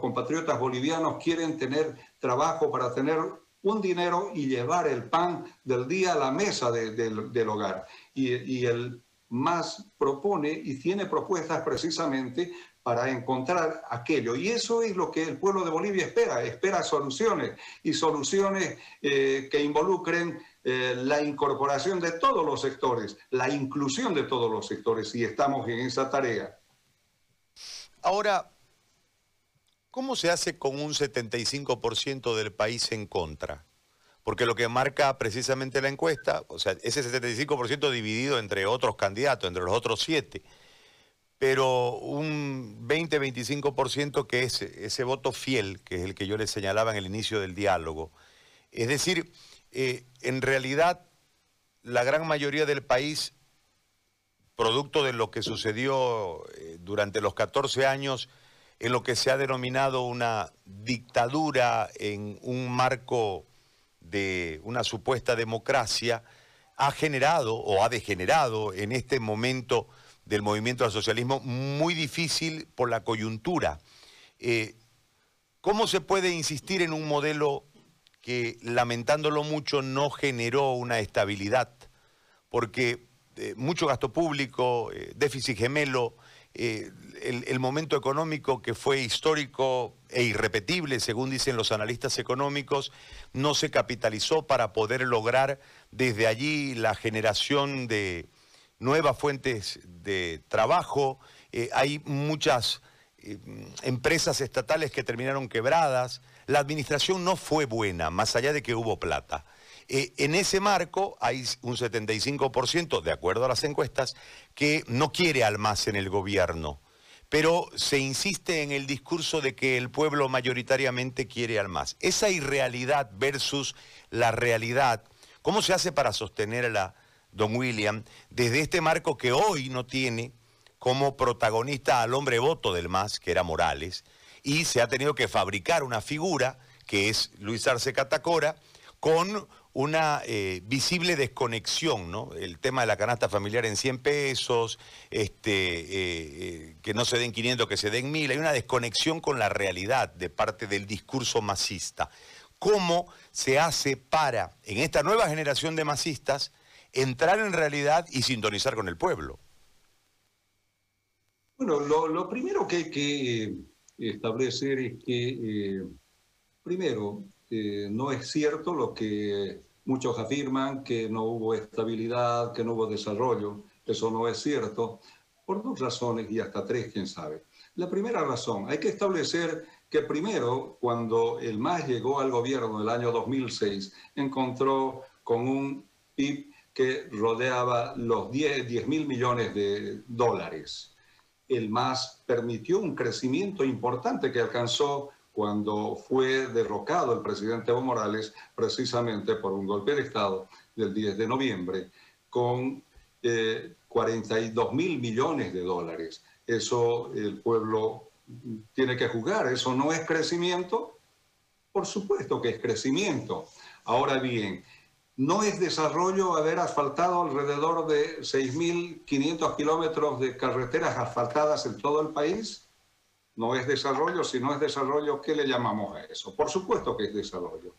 compatriotas 0.00 0.58
bolivianos 0.58 1.22
quieren 1.22 1.58
tener 1.58 1.94
trabajo 2.18 2.70
para 2.70 2.94
tener 2.94 3.18
un 3.62 3.80
dinero 3.82 4.30
y 4.34 4.46
llevar 4.46 4.88
el 4.88 5.04
pan 5.04 5.44
del 5.64 5.86
día 5.86 6.14
a 6.14 6.18
la 6.18 6.30
mesa 6.30 6.70
del 6.70 7.48
hogar. 7.48 7.86
Y, 8.14 8.64
el 8.64 9.02
MAS 9.28 9.92
propone 9.98 10.50
y 10.50 10.78
tiene 10.78 11.06
propuestas 11.06 11.62
precisamente 11.62 12.52
para 12.82 13.10
encontrar 13.10 13.82
aquello. 13.90 14.34
Y 14.34 14.48
eso 14.48 14.80
es 14.80 14.96
lo 14.96 15.10
que 15.10 15.24
el 15.24 15.38
pueblo 15.38 15.64
de 15.64 15.70
Bolivia 15.70 16.06
espera, 16.06 16.42
espera 16.44 16.82
soluciones 16.82 17.58
y 17.82 17.92
soluciones 17.92 18.78
eh, 19.02 19.48
que 19.50 19.62
involucren 19.62 20.38
eh, 20.68 20.96
la 20.96 21.22
incorporación 21.22 22.00
de 22.00 22.10
todos 22.10 22.44
los 22.44 22.60
sectores, 22.60 23.16
la 23.30 23.48
inclusión 23.48 24.14
de 24.14 24.24
todos 24.24 24.50
los 24.50 24.66
sectores, 24.66 25.14
y 25.14 25.22
estamos 25.22 25.68
en 25.68 25.78
esa 25.78 26.10
tarea. 26.10 26.58
Ahora, 28.02 28.50
¿cómo 29.92 30.16
se 30.16 30.28
hace 30.28 30.58
con 30.58 30.80
un 30.80 30.92
75% 30.92 32.34
del 32.34 32.52
país 32.52 32.90
en 32.90 33.06
contra? 33.06 33.64
Porque 34.24 34.44
lo 34.44 34.56
que 34.56 34.66
marca 34.66 35.16
precisamente 35.18 35.80
la 35.80 35.88
encuesta, 35.88 36.42
o 36.48 36.58
sea, 36.58 36.76
ese 36.82 37.00
75% 37.00 37.88
dividido 37.92 38.40
entre 38.40 38.66
otros 38.66 38.96
candidatos, 38.96 39.46
entre 39.46 39.62
los 39.62 39.72
otros 39.72 40.00
siete, 40.00 40.42
pero 41.38 41.92
un 41.92 42.88
20-25% 42.88 44.26
que 44.26 44.42
es 44.42 44.62
ese 44.62 45.04
voto 45.04 45.30
fiel, 45.30 45.80
que 45.84 45.94
es 45.94 46.02
el 46.02 46.16
que 46.16 46.26
yo 46.26 46.36
les 46.36 46.50
señalaba 46.50 46.90
en 46.90 46.96
el 46.96 47.06
inicio 47.06 47.38
del 47.38 47.54
diálogo. 47.54 48.10
Es 48.72 48.88
decir, 48.88 49.30
eh, 49.78 50.06
en 50.22 50.40
realidad 50.40 51.02
la 51.82 52.02
gran 52.02 52.26
mayoría 52.26 52.64
del 52.64 52.82
país, 52.82 53.34
producto 54.56 55.04
de 55.04 55.12
lo 55.12 55.30
que 55.30 55.42
sucedió 55.42 56.46
eh, 56.54 56.78
durante 56.80 57.20
los 57.20 57.34
14 57.34 57.84
años, 57.84 58.30
en 58.78 58.92
lo 58.92 59.02
que 59.02 59.16
se 59.16 59.30
ha 59.30 59.36
denominado 59.36 60.06
una 60.06 60.50
dictadura 60.64 61.90
en 61.96 62.38
un 62.40 62.70
marco 62.70 63.44
de 64.00 64.62
una 64.64 64.82
supuesta 64.82 65.36
democracia, 65.36 66.22
ha 66.78 66.90
generado 66.90 67.56
o 67.56 67.84
ha 67.84 67.90
degenerado 67.90 68.72
en 68.72 68.92
este 68.92 69.20
momento 69.20 69.88
del 70.24 70.40
movimiento 70.40 70.86
al 70.86 70.90
socialismo 70.90 71.40
muy 71.40 71.92
difícil 71.92 72.66
por 72.74 72.88
la 72.88 73.04
coyuntura. 73.04 73.78
Eh, 74.38 74.74
¿Cómo 75.60 75.86
se 75.86 76.00
puede 76.00 76.30
insistir 76.30 76.80
en 76.80 76.94
un 76.94 77.06
modelo 77.06 77.64
que 78.26 78.58
lamentándolo 78.60 79.44
mucho 79.44 79.82
no 79.82 80.10
generó 80.10 80.72
una 80.72 80.98
estabilidad, 80.98 81.72
porque 82.48 83.06
eh, 83.36 83.54
mucho 83.56 83.86
gasto 83.86 84.12
público, 84.12 84.90
eh, 84.92 85.12
déficit 85.14 85.56
gemelo, 85.56 86.16
eh, 86.52 86.90
el, 87.22 87.60
momento 87.60 87.96
económico 87.96 88.62
que 88.62 88.74
fue 88.74 89.00
histórico 89.00 89.96
e 90.08 90.24
irrepetible, 90.24 90.98
según 90.98 91.30
dicen 91.30 91.54
los 91.54 91.70
analistas 91.70 92.18
económicos, 92.18 92.90
no 93.32 93.54
se 93.54 93.70
capitalizó 93.70 94.44
para 94.48 94.72
poder 94.72 95.02
lograr 95.02 95.60
desde 95.92 96.26
allí 96.26 96.74
la 96.74 96.96
generación 96.96 97.86
de 97.86 98.28
nuevas 98.80 99.16
fuentes 99.16 99.78
de 99.84 100.42
trabajo. 100.48 101.20
hay 101.72 102.00
muchas 102.04 102.82
empresas 103.82 104.40
estatales 104.40 104.90
que 104.90 105.04
terminaron 105.04 105.48
quebradas, 105.48 106.22
la 106.46 106.60
administración 106.60 107.24
no 107.24 107.36
fue 107.36 107.66
buena, 107.66 108.10
más 108.10 108.36
allá 108.36 108.52
de 108.52 108.62
que 108.62 108.74
hubo 108.74 108.98
plata. 108.98 109.44
Eh, 109.88 110.12
en 110.16 110.34
ese 110.34 110.60
marco 110.60 111.16
hay 111.20 111.44
un 111.62 111.76
75%, 111.76 113.02
de 113.02 113.12
acuerdo 113.12 113.44
a 113.44 113.48
las 113.48 113.64
encuestas, 113.64 114.16
que 114.54 114.84
no 114.88 115.12
quiere 115.12 115.44
al 115.44 115.58
MAS 115.58 115.88
en 115.88 115.96
el 115.96 116.08
gobierno. 116.08 116.80
Pero 117.28 117.68
se 117.74 117.98
insiste 117.98 118.62
en 118.62 118.70
el 118.70 118.86
discurso 118.86 119.40
de 119.40 119.54
que 119.54 119.76
el 119.76 119.90
pueblo 119.90 120.28
mayoritariamente 120.28 121.26
quiere 121.26 121.58
al 121.58 121.68
MAS. 121.68 121.96
Esa 122.00 122.30
irrealidad 122.30 123.10
versus 123.14 123.74
la 124.10 124.30
realidad, 124.30 125.04
¿cómo 125.42 125.62
se 125.62 125.72
hace 125.72 125.92
para 125.92 126.12
sostenerla, 126.12 126.94
don 127.32 127.56
William, 127.56 128.04
desde 128.30 128.60
este 128.60 128.80
marco 128.80 129.16
que 129.16 129.32
hoy 129.32 129.68
no 129.68 129.86
tiene 129.86 130.32
como 130.78 131.16
protagonista 131.16 132.02
al 132.02 132.14
hombre 132.14 132.38
voto 132.38 132.72
del 132.72 132.88
MAS, 132.88 133.18
que 133.18 133.32
era 133.32 133.42
Morales, 133.42 134.04
y 134.46 134.64
se 134.64 134.80
ha 134.80 134.86
tenido 134.86 135.16
que 135.16 135.26
fabricar 135.26 135.82
una 135.82 136.00
figura, 136.00 136.60
que 136.86 137.08
es 137.08 137.32
Luis 137.40 137.66
Arce 137.66 137.92
Catacora, 137.92 138.54
con 139.00 139.48
una 139.72 140.22
eh, 140.24 140.62
visible 140.64 141.16
desconexión, 141.16 142.12
¿no? 142.12 142.32
El 142.32 142.60
tema 142.60 142.82
de 142.82 142.86
la 142.86 142.96
canasta 142.96 143.28
familiar 143.28 143.66
en 143.66 143.76
100 143.76 143.98
pesos, 143.98 144.78
este, 145.10 145.80
eh, 145.80 145.86
eh, 145.90 146.76
que 146.80 146.94
no 146.94 147.04
se 147.04 147.18
den 147.18 147.32
500, 147.32 147.66
que 147.66 147.76
se 147.76 147.90
den 147.90 148.12
1000, 148.12 148.30
hay 148.30 148.38
una 148.38 148.52
desconexión 148.52 149.18
con 149.18 149.40
la 149.40 149.48
realidad 149.48 150.14
de 150.14 150.30
parte 150.30 150.68
del 150.68 150.86
discurso 150.86 151.42
masista. 151.42 152.08
¿Cómo 152.60 153.12
se 153.32 153.58
hace 153.58 153.96
para, 153.96 154.56
en 154.62 154.78
esta 154.78 155.02
nueva 155.02 155.28
generación 155.28 155.74
de 155.74 155.84
masistas, 155.84 156.52
entrar 156.92 157.40
en 157.40 157.52
realidad 157.52 158.06
y 158.12 158.22
sintonizar 158.22 158.76
con 158.76 158.86
el 158.86 158.96
pueblo? 158.96 159.40
Bueno, 161.58 161.80
lo, 161.80 162.28
primero 162.28 162.68
que, 162.68 162.90
que 162.90 163.75
establecer 163.98 164.78
es 164.78 165.04
que, 165.04 165.28
eh, 165.78 165.84
primero, 166.62 167.24
eh, 167.50 167.88
no 167.90 168.10
es 168.10 168.30
cierto 168.30 168.74
lo 168.74 168.92
que 168.92 169.60
muchos 169.84 170.18
afirman, 170.18 170.82
que 170.82 171.08
no 171.08 171.24
hubo 171.24 171.54
estabilidad, 171.54 172.52
que 172.52 172.64
no 172.64 172.74
hubo 172.74 172.86
desarrollo. 172.86 173.64
Eso 173.84 174.10
no 174.10 174.26
es 174.28 174.38
cierto, 174.38 175.00
por 175.44 175.62
dos 175.62 175.78
razones 175.78 176.30
y 176.30 176.40
hasta 176.40 176.64
tres, 176.64 176.92
quién 176.92 177.06
sabe. 177.06 177.44
La 177.76 177.88
primera 177.88 178.24
razón, 178.24 178.68
hay 178.68 178.78
que 178.78 178.88
establecer 178.88 179.66
que 179.88 180.02
primero, 180.02 180.76
cuando 180.80 181.38
el 181.38 181.58
MAS 181.58 181.86
llegó 181.86 182.20
al 182.20 182.30
gobierno 182.30 182.82
el 182.82 182.88
año 182.88 183.12
2006, 183.12 183.92
encontró 184.16 185.02
con 185.22 185.46
un 185.46 185.88
PIB 186.16 186.52
que 186.72 187.08
rodeaba 187.12 187.94
los 187.96 188.30
10 188.30 188.88
mil 188.88 189.06
millones 189.06 189.54
de 189.54 190.02
dólares 190.06 190.95
el 191.48 191.68
MAS 191.70 192.22
permitió 192.26 192.78
un 192.78 192.94
crecimiento 192.94 193.64
importante 193.64 194.32
que 194.32 194.40
alcanzó 194.40 195.10
cuando 195.32 195.96
fue 195.96 196.46
derrocado 196.48 197.12
el 197.12 197.20
presidente 197.20 197.70
Evo 197.70 197.82
Morales 197.82 198.32
precisamente 198.54 199.36
por 199.36 199.52
un 199.52 199.66
golpe 199.66 199.94
de 199.94 200.02
Estado 200.02 200.48
del 200.74 200.94
10 200.94 201.18
de 201.18 201.28
noviembre 201.28 201.90
con 202.30 202.82
42 203.88 204.66
eh, 204.66 204.74
mil 204.74 204.98
millones 204.98 205.52
de 205.52 205.60
dólares. 205.60 206.24
Eso 206.46 207.12
el 207.14 207.40
pueblo 207.42 208.10
tiene 208.72 208.96
que 208.96 209.08
jugar. 209.08 209.48
¿Eso 209.48 209.74
no 209.74 209.92
es 209.92 210.06
crecimiento? 210.06 210.98
Por 211.72 211.86
supuesto 211.86 212.40
que 212.40 212.50
es 212.50 212.60
crecimiento. 212.60 213.46
Ahora 213.84 214.18
bien, 214.18 214.64
no 215.16 215.42
es 215.42 215.58
desarrollo 215.58 216.36
haber 216.36 216.58
asfaltado 216.58 217.22
alrededor 217.22 217.86
de 217.86 218.20
6.500 218.20 219.56
kilómetros 219.56 220.20
de 220.20 220.36
carreteras 220.36 220.96
asfaltadas 220.98 221.64
en 221.64 221.78
todo 221.78 222.02
el 222.02 222.08
país. 222.08 222.68
No 223.34 223.54
es 223.54 223.66
desarrollo, 223.66 224.24
si 224.24 224.40
no 224.40 224.52
es 224.52 224.60
desarrollo, 224.60 225.20
¿qué 225.20 225.34
le 225.34 225.46
llamamos 225.46 225.96
a 225.96 226.04
eso? 226.04 226.34
Por 226.36 226.50
supuesto 226.50 226.96
que 226.96 227.04
es 227.04 227.14
desarrollo. 227.14 227.76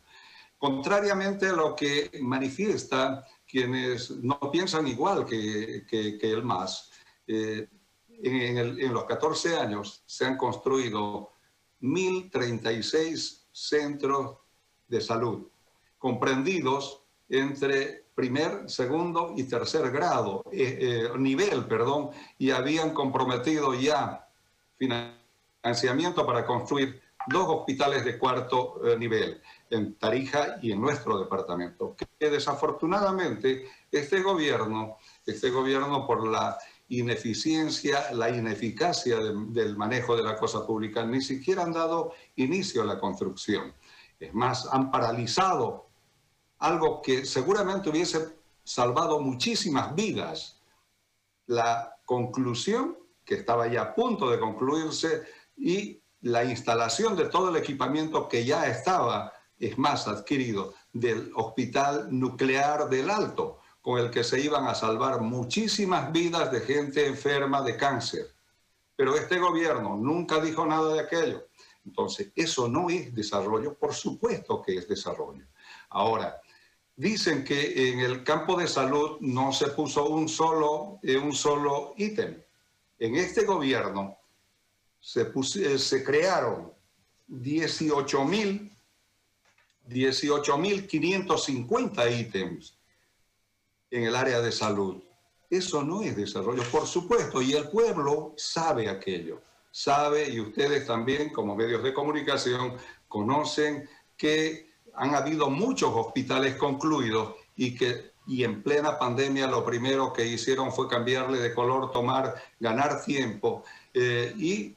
Contrariamente 0.57 1.47
a 1.47 1.53
lo 1.53 1.75
que 1.75 2.09
manifiesta 2.21 3.23
quienes 3.47 4.09
no 4.09 4.39
piensan 4.51 4.87
igual 4.87 5.25
que, 5.25 5.85
el 6.19 6.43
MAS, 6.43 6.91
eh, 7.27 7.67
en, 8.09 8.57
en 8.57 8.93
los 8.93 9.05
14 9.05 9.57
años 9.57 10.01
se 10.07 10.25
han 10.25 10.37
construido 10.37 11.33
1.036 11.81 13.45
centros 13.51 14.37
de 14.87 15.01
salud, 15.01 15.47
comprendidos 15.99 17.06
entre 17.29 18.05
primer, 18.15 18.69
segundo 18.69 19.33
y 19.37 19.43
tercer 19.43 19.91
grado, 19.91 20.43
eh, 20.51 20.79
eh, 20.81 21.19
nivel, 21.19 21.65
perdón, 21.65 22.09
y 22.37 22.51
habían 22.51 22.93
comprometido 22.93 23.73
ya 23.75 24.27
financiamiento 24.77 26.25
para 26.25 26.45
construir 26.45 27.01
dos 27.27 27.47
hospitales 27.47 28.05
de 28.05 28.17
cuarto 28.17 28.81
eh, 28.85 28.97
nivel 28.97 29.41
en 29.69 29.95
Tarija 29.95 30.57
y 30.61 30.71
en 30.71 30.81
nuestro 30.81 31.19
departamento. 31.19 31.95
Que 32.17 32.29
desafortunadamente 32.29 33.69
este 33.91 34.21
gobierno, 34.21 34.97
este 35.25 35.49
gobierno 35.49 36.07
por 36.07 36.25
la 36.27 36.57
ineficiencia, 36.89 38.11
la 38.13 38.29
ineficacia 38.29 39.17
del 39.19 39.75
manejo 39.75 40.15
de 40.15 40.23
la 40.23 40.37
cosa 40.37 40.65
pública, 40.65 41.05
ni 41.05 41.21
siquiera 41.21 41.63
han 41.63 41.73
dado 41.73 42.13
inicio 42.37 42.81
a 42.81 42.85
la 42.85 42.97
construcción. 42.97 43.73
Es 44.19 44.33
más, 44.33 44.67
han 44.71 44.89
paralizado 44.89 45.86
algo 46.59 47.01
que 47.01 47.25
seguramente 47.25 47.89
hubiese 47.89 48.37
salvado 48.63 49.19
muchísimas 49.19 49.93
vidas. 49.95 50.61
La 51.45 51.97
conclusión, 52.05 52.97
que 53.23 53.35
estaba 53.35 53.67
ya 53.67 53.81
a 53.81 53.95
punto 53.95 54.29
de 54.29 54.39
concluirse, 54.39 55.23
y 55.55 56.01
la 56.21 56.43
instalación 56.43 57.15
de 57.15 57.25
todo 57.25 57.49
el 57.49 57.57
equipamiento 57.57 58.27
que 58.27 58.45
ya 58.45 58.67
estaba, 58.67 59.33
es 59.59 59.77
más, 59.77 60.07
adquirido 60.07 60.73
del 60.93 61.31
Hospital 61.35 62.07
Nuclear 62.11 62.89
del 62.89 63.09
Alto, 63.09 63.59
con 63.81 63.99
el 63.99 64.11
que 64.11 64.23
se 64.23 64.39
iban 64.39 64.67
a 64.67 64.75
salvar 64.75 65.21
muchísimas 65.21 66.11
vidas 66.11 66.51
de 66.51 66.61
gente 66.61 67.07
enferma 67.07 67.61
de 67.61 67.77
cáncer. 67.77 68.33
Pero 68.95 69.15
este 69.15 69.39
gobierno 69.39 69.95
nunca 69.95 70.41
dijo 70.41 70.65
nada 70.65 70.93
de 70.93 70.99
aquello. 70.99 71.47
Entonces, 71.85 72.33
eso 72.35 72.67
no 72.67 72.89
es 72.89 73.13
desarrollo, 73.15 73.75
por 73.75 73.93
supuesto 73.93 74.61
que 74.61 74.75
es 74.75 74.89
desarrollo. 74.89 75.45
Ahora, 75.89 76.41
dicen 76.97 77.45
que 77.45 77.89
en 77.89 77.99
el 77.99 78.25
campo 78.25 78.59
de 78.59 78.67
salud 78.67 79.17
no 79.21 79.53
se 79.53 79.67
puso 79.67 80.09
un 80.09 80.27
solo, 80.27 80.99
eh, 81.03 81.15
un 81.15 81.33
solo 81.33 81.93
ítem. 81.95 82.43
En 82.99 83.15
este 83.15 83.45
gobierno 83.45 84.17
se, 84.99 85.21
eh, 85.21 85.77
se 85.77 86.03
crearon 86.03 86.73
18.000 87.29 88.73
18.550 89.87 92.19
ítems 92.19 92.77
en 93.89 94.03
el 94.03 94.13
área 94.15 94.41
de 94.41 94.51
salud. 94.51 95.01
Eso 95.49 95.81
no 95.81 96.01
es 96.01 96.17
desarrollo, 96.17 96.61
por 96.71 96.85
supuesto, 96.85 97.41
y 97.41 97.53
el 97.53 97.69
pueblo 97.69 98.33
sabe 98.35 98.89
aquello, 98.89 99.41
sabe, 99.71 100.29
y 100.29 100.41
ustedes 100.41 100.85
también 100.85 101.31
como 101.31 101.55
medios 101.55 101.81
de 101.83 101.93
comunicación 101.93 102.75
conocen 103.07 103.89
que 104.17 104.66
han 104.97 105.15
habido 105.15 105.49
muchos 105.49 105.91
hospitales 105.93 106.55
concluidos 106.55 107.35
y 107.55 107.75
que 107.75 108.17
y 108.27 108.43
en 108.43 108.61
plena 108.61 108.99
pandemia 108.99 109.47
lo 109.47 109.63
primero 109.63 110.11
que 110.11 110.25
hicieron 110.25 110.73
fue 110.73 110.89
cambiarle 110.89 111.39
de 111.39 111.53
color, 111.53 111.91
tomar, 111.91 112.35
ganar 112.59 113.01
tiempo 113.03 113.63
eh, 113.93 114.33
y 114.37 114.75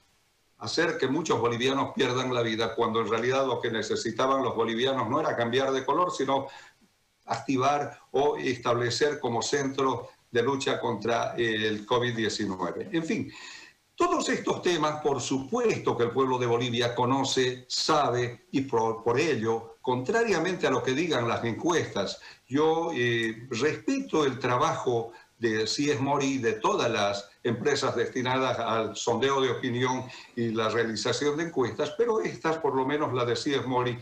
hacer 0.58 0.96
que 0.96 1.08
muchos 1.08 1.40
bolivianos 1.40 1.92
pierdan 1.94 2.32
la 2.32 2.42
vida, 2.42 2.74
cuando 2.76 3.00
en 3.00 3.10
realidad 3.10 3.44
lo 3.46 3.60
que 3.60 3.70
necesitaban 3.70 4.44
los 4.44 4.54
bolivianos 4.54 5.08
no 5.08 5.18
era 5.20 5.36
cambiar 5.36 5.72
de 5.72 5.84
color, 5.84 6.12
sino 6.12 6.46
activar 7.26 7.98
o 8.12 8.36
establecer 8.36 9.18
como 9.18 9.42
centro 9.42 10.10
de 10.30 10.42
lucha 10.42 10.78
contra 10.78 11.34
el 11.36 11.84
COVID-19. 11.86 12.90
En 12.92 13.04
fin, 13.04 13.32
todos 14.00 14.30
estos 14.30 14.62
temas, 14.62 15.02
por 15.02 15.20
supuesto 15.20 15.94
que 15.94 16.04
el 16.04 16.10
pueblo 16.10 16.38
de 16.38 16.46
Bolivia 16.46 16.94
conoce, 16.94 17.66
sabe 17.68 18.46
y 18.50 18.62
por, 18.62 19.20
ello, 19.20 19.76
contrariamente 19.82 20.66
a 20.66 20.70
lo 20.70 20.82
que 20.82 20.92
digan 20.92 21.28
las 21.28 21.44
encuestas, 21.44 22.18
yo 22.48 22.92
eh, 22.94 23.46
respeto 23.50 24.24
el 24.24 24.38
trabajo 24.38 25.12
de 25.38 25.66
CIES 25.66 26.00
Mori 26.00 26.38
de 26.38 26.54
todas 26.54 26.90
las 26.90 27.28
empresas 27.44 27.94
destinadas 27.94 28.58
al 28.58 28.96
sondeo 28.96 29.42
de 29.42 29.50
opinión 29.50 30.06
y 30.34 30.48
la 30.48 30.70
realización 30.70 31.36
de 31.36 31.44
encuestas, 31.44 31.92
pero 31.98 32.22
estas, 32.22 32.56
por 32.56 32.74
lo 32.74 32.86
menos 32.86 33.12
la 33.12 33.26
de 33.26 33.36
CIES 33.36 33.66
Mori, 33.66 33.98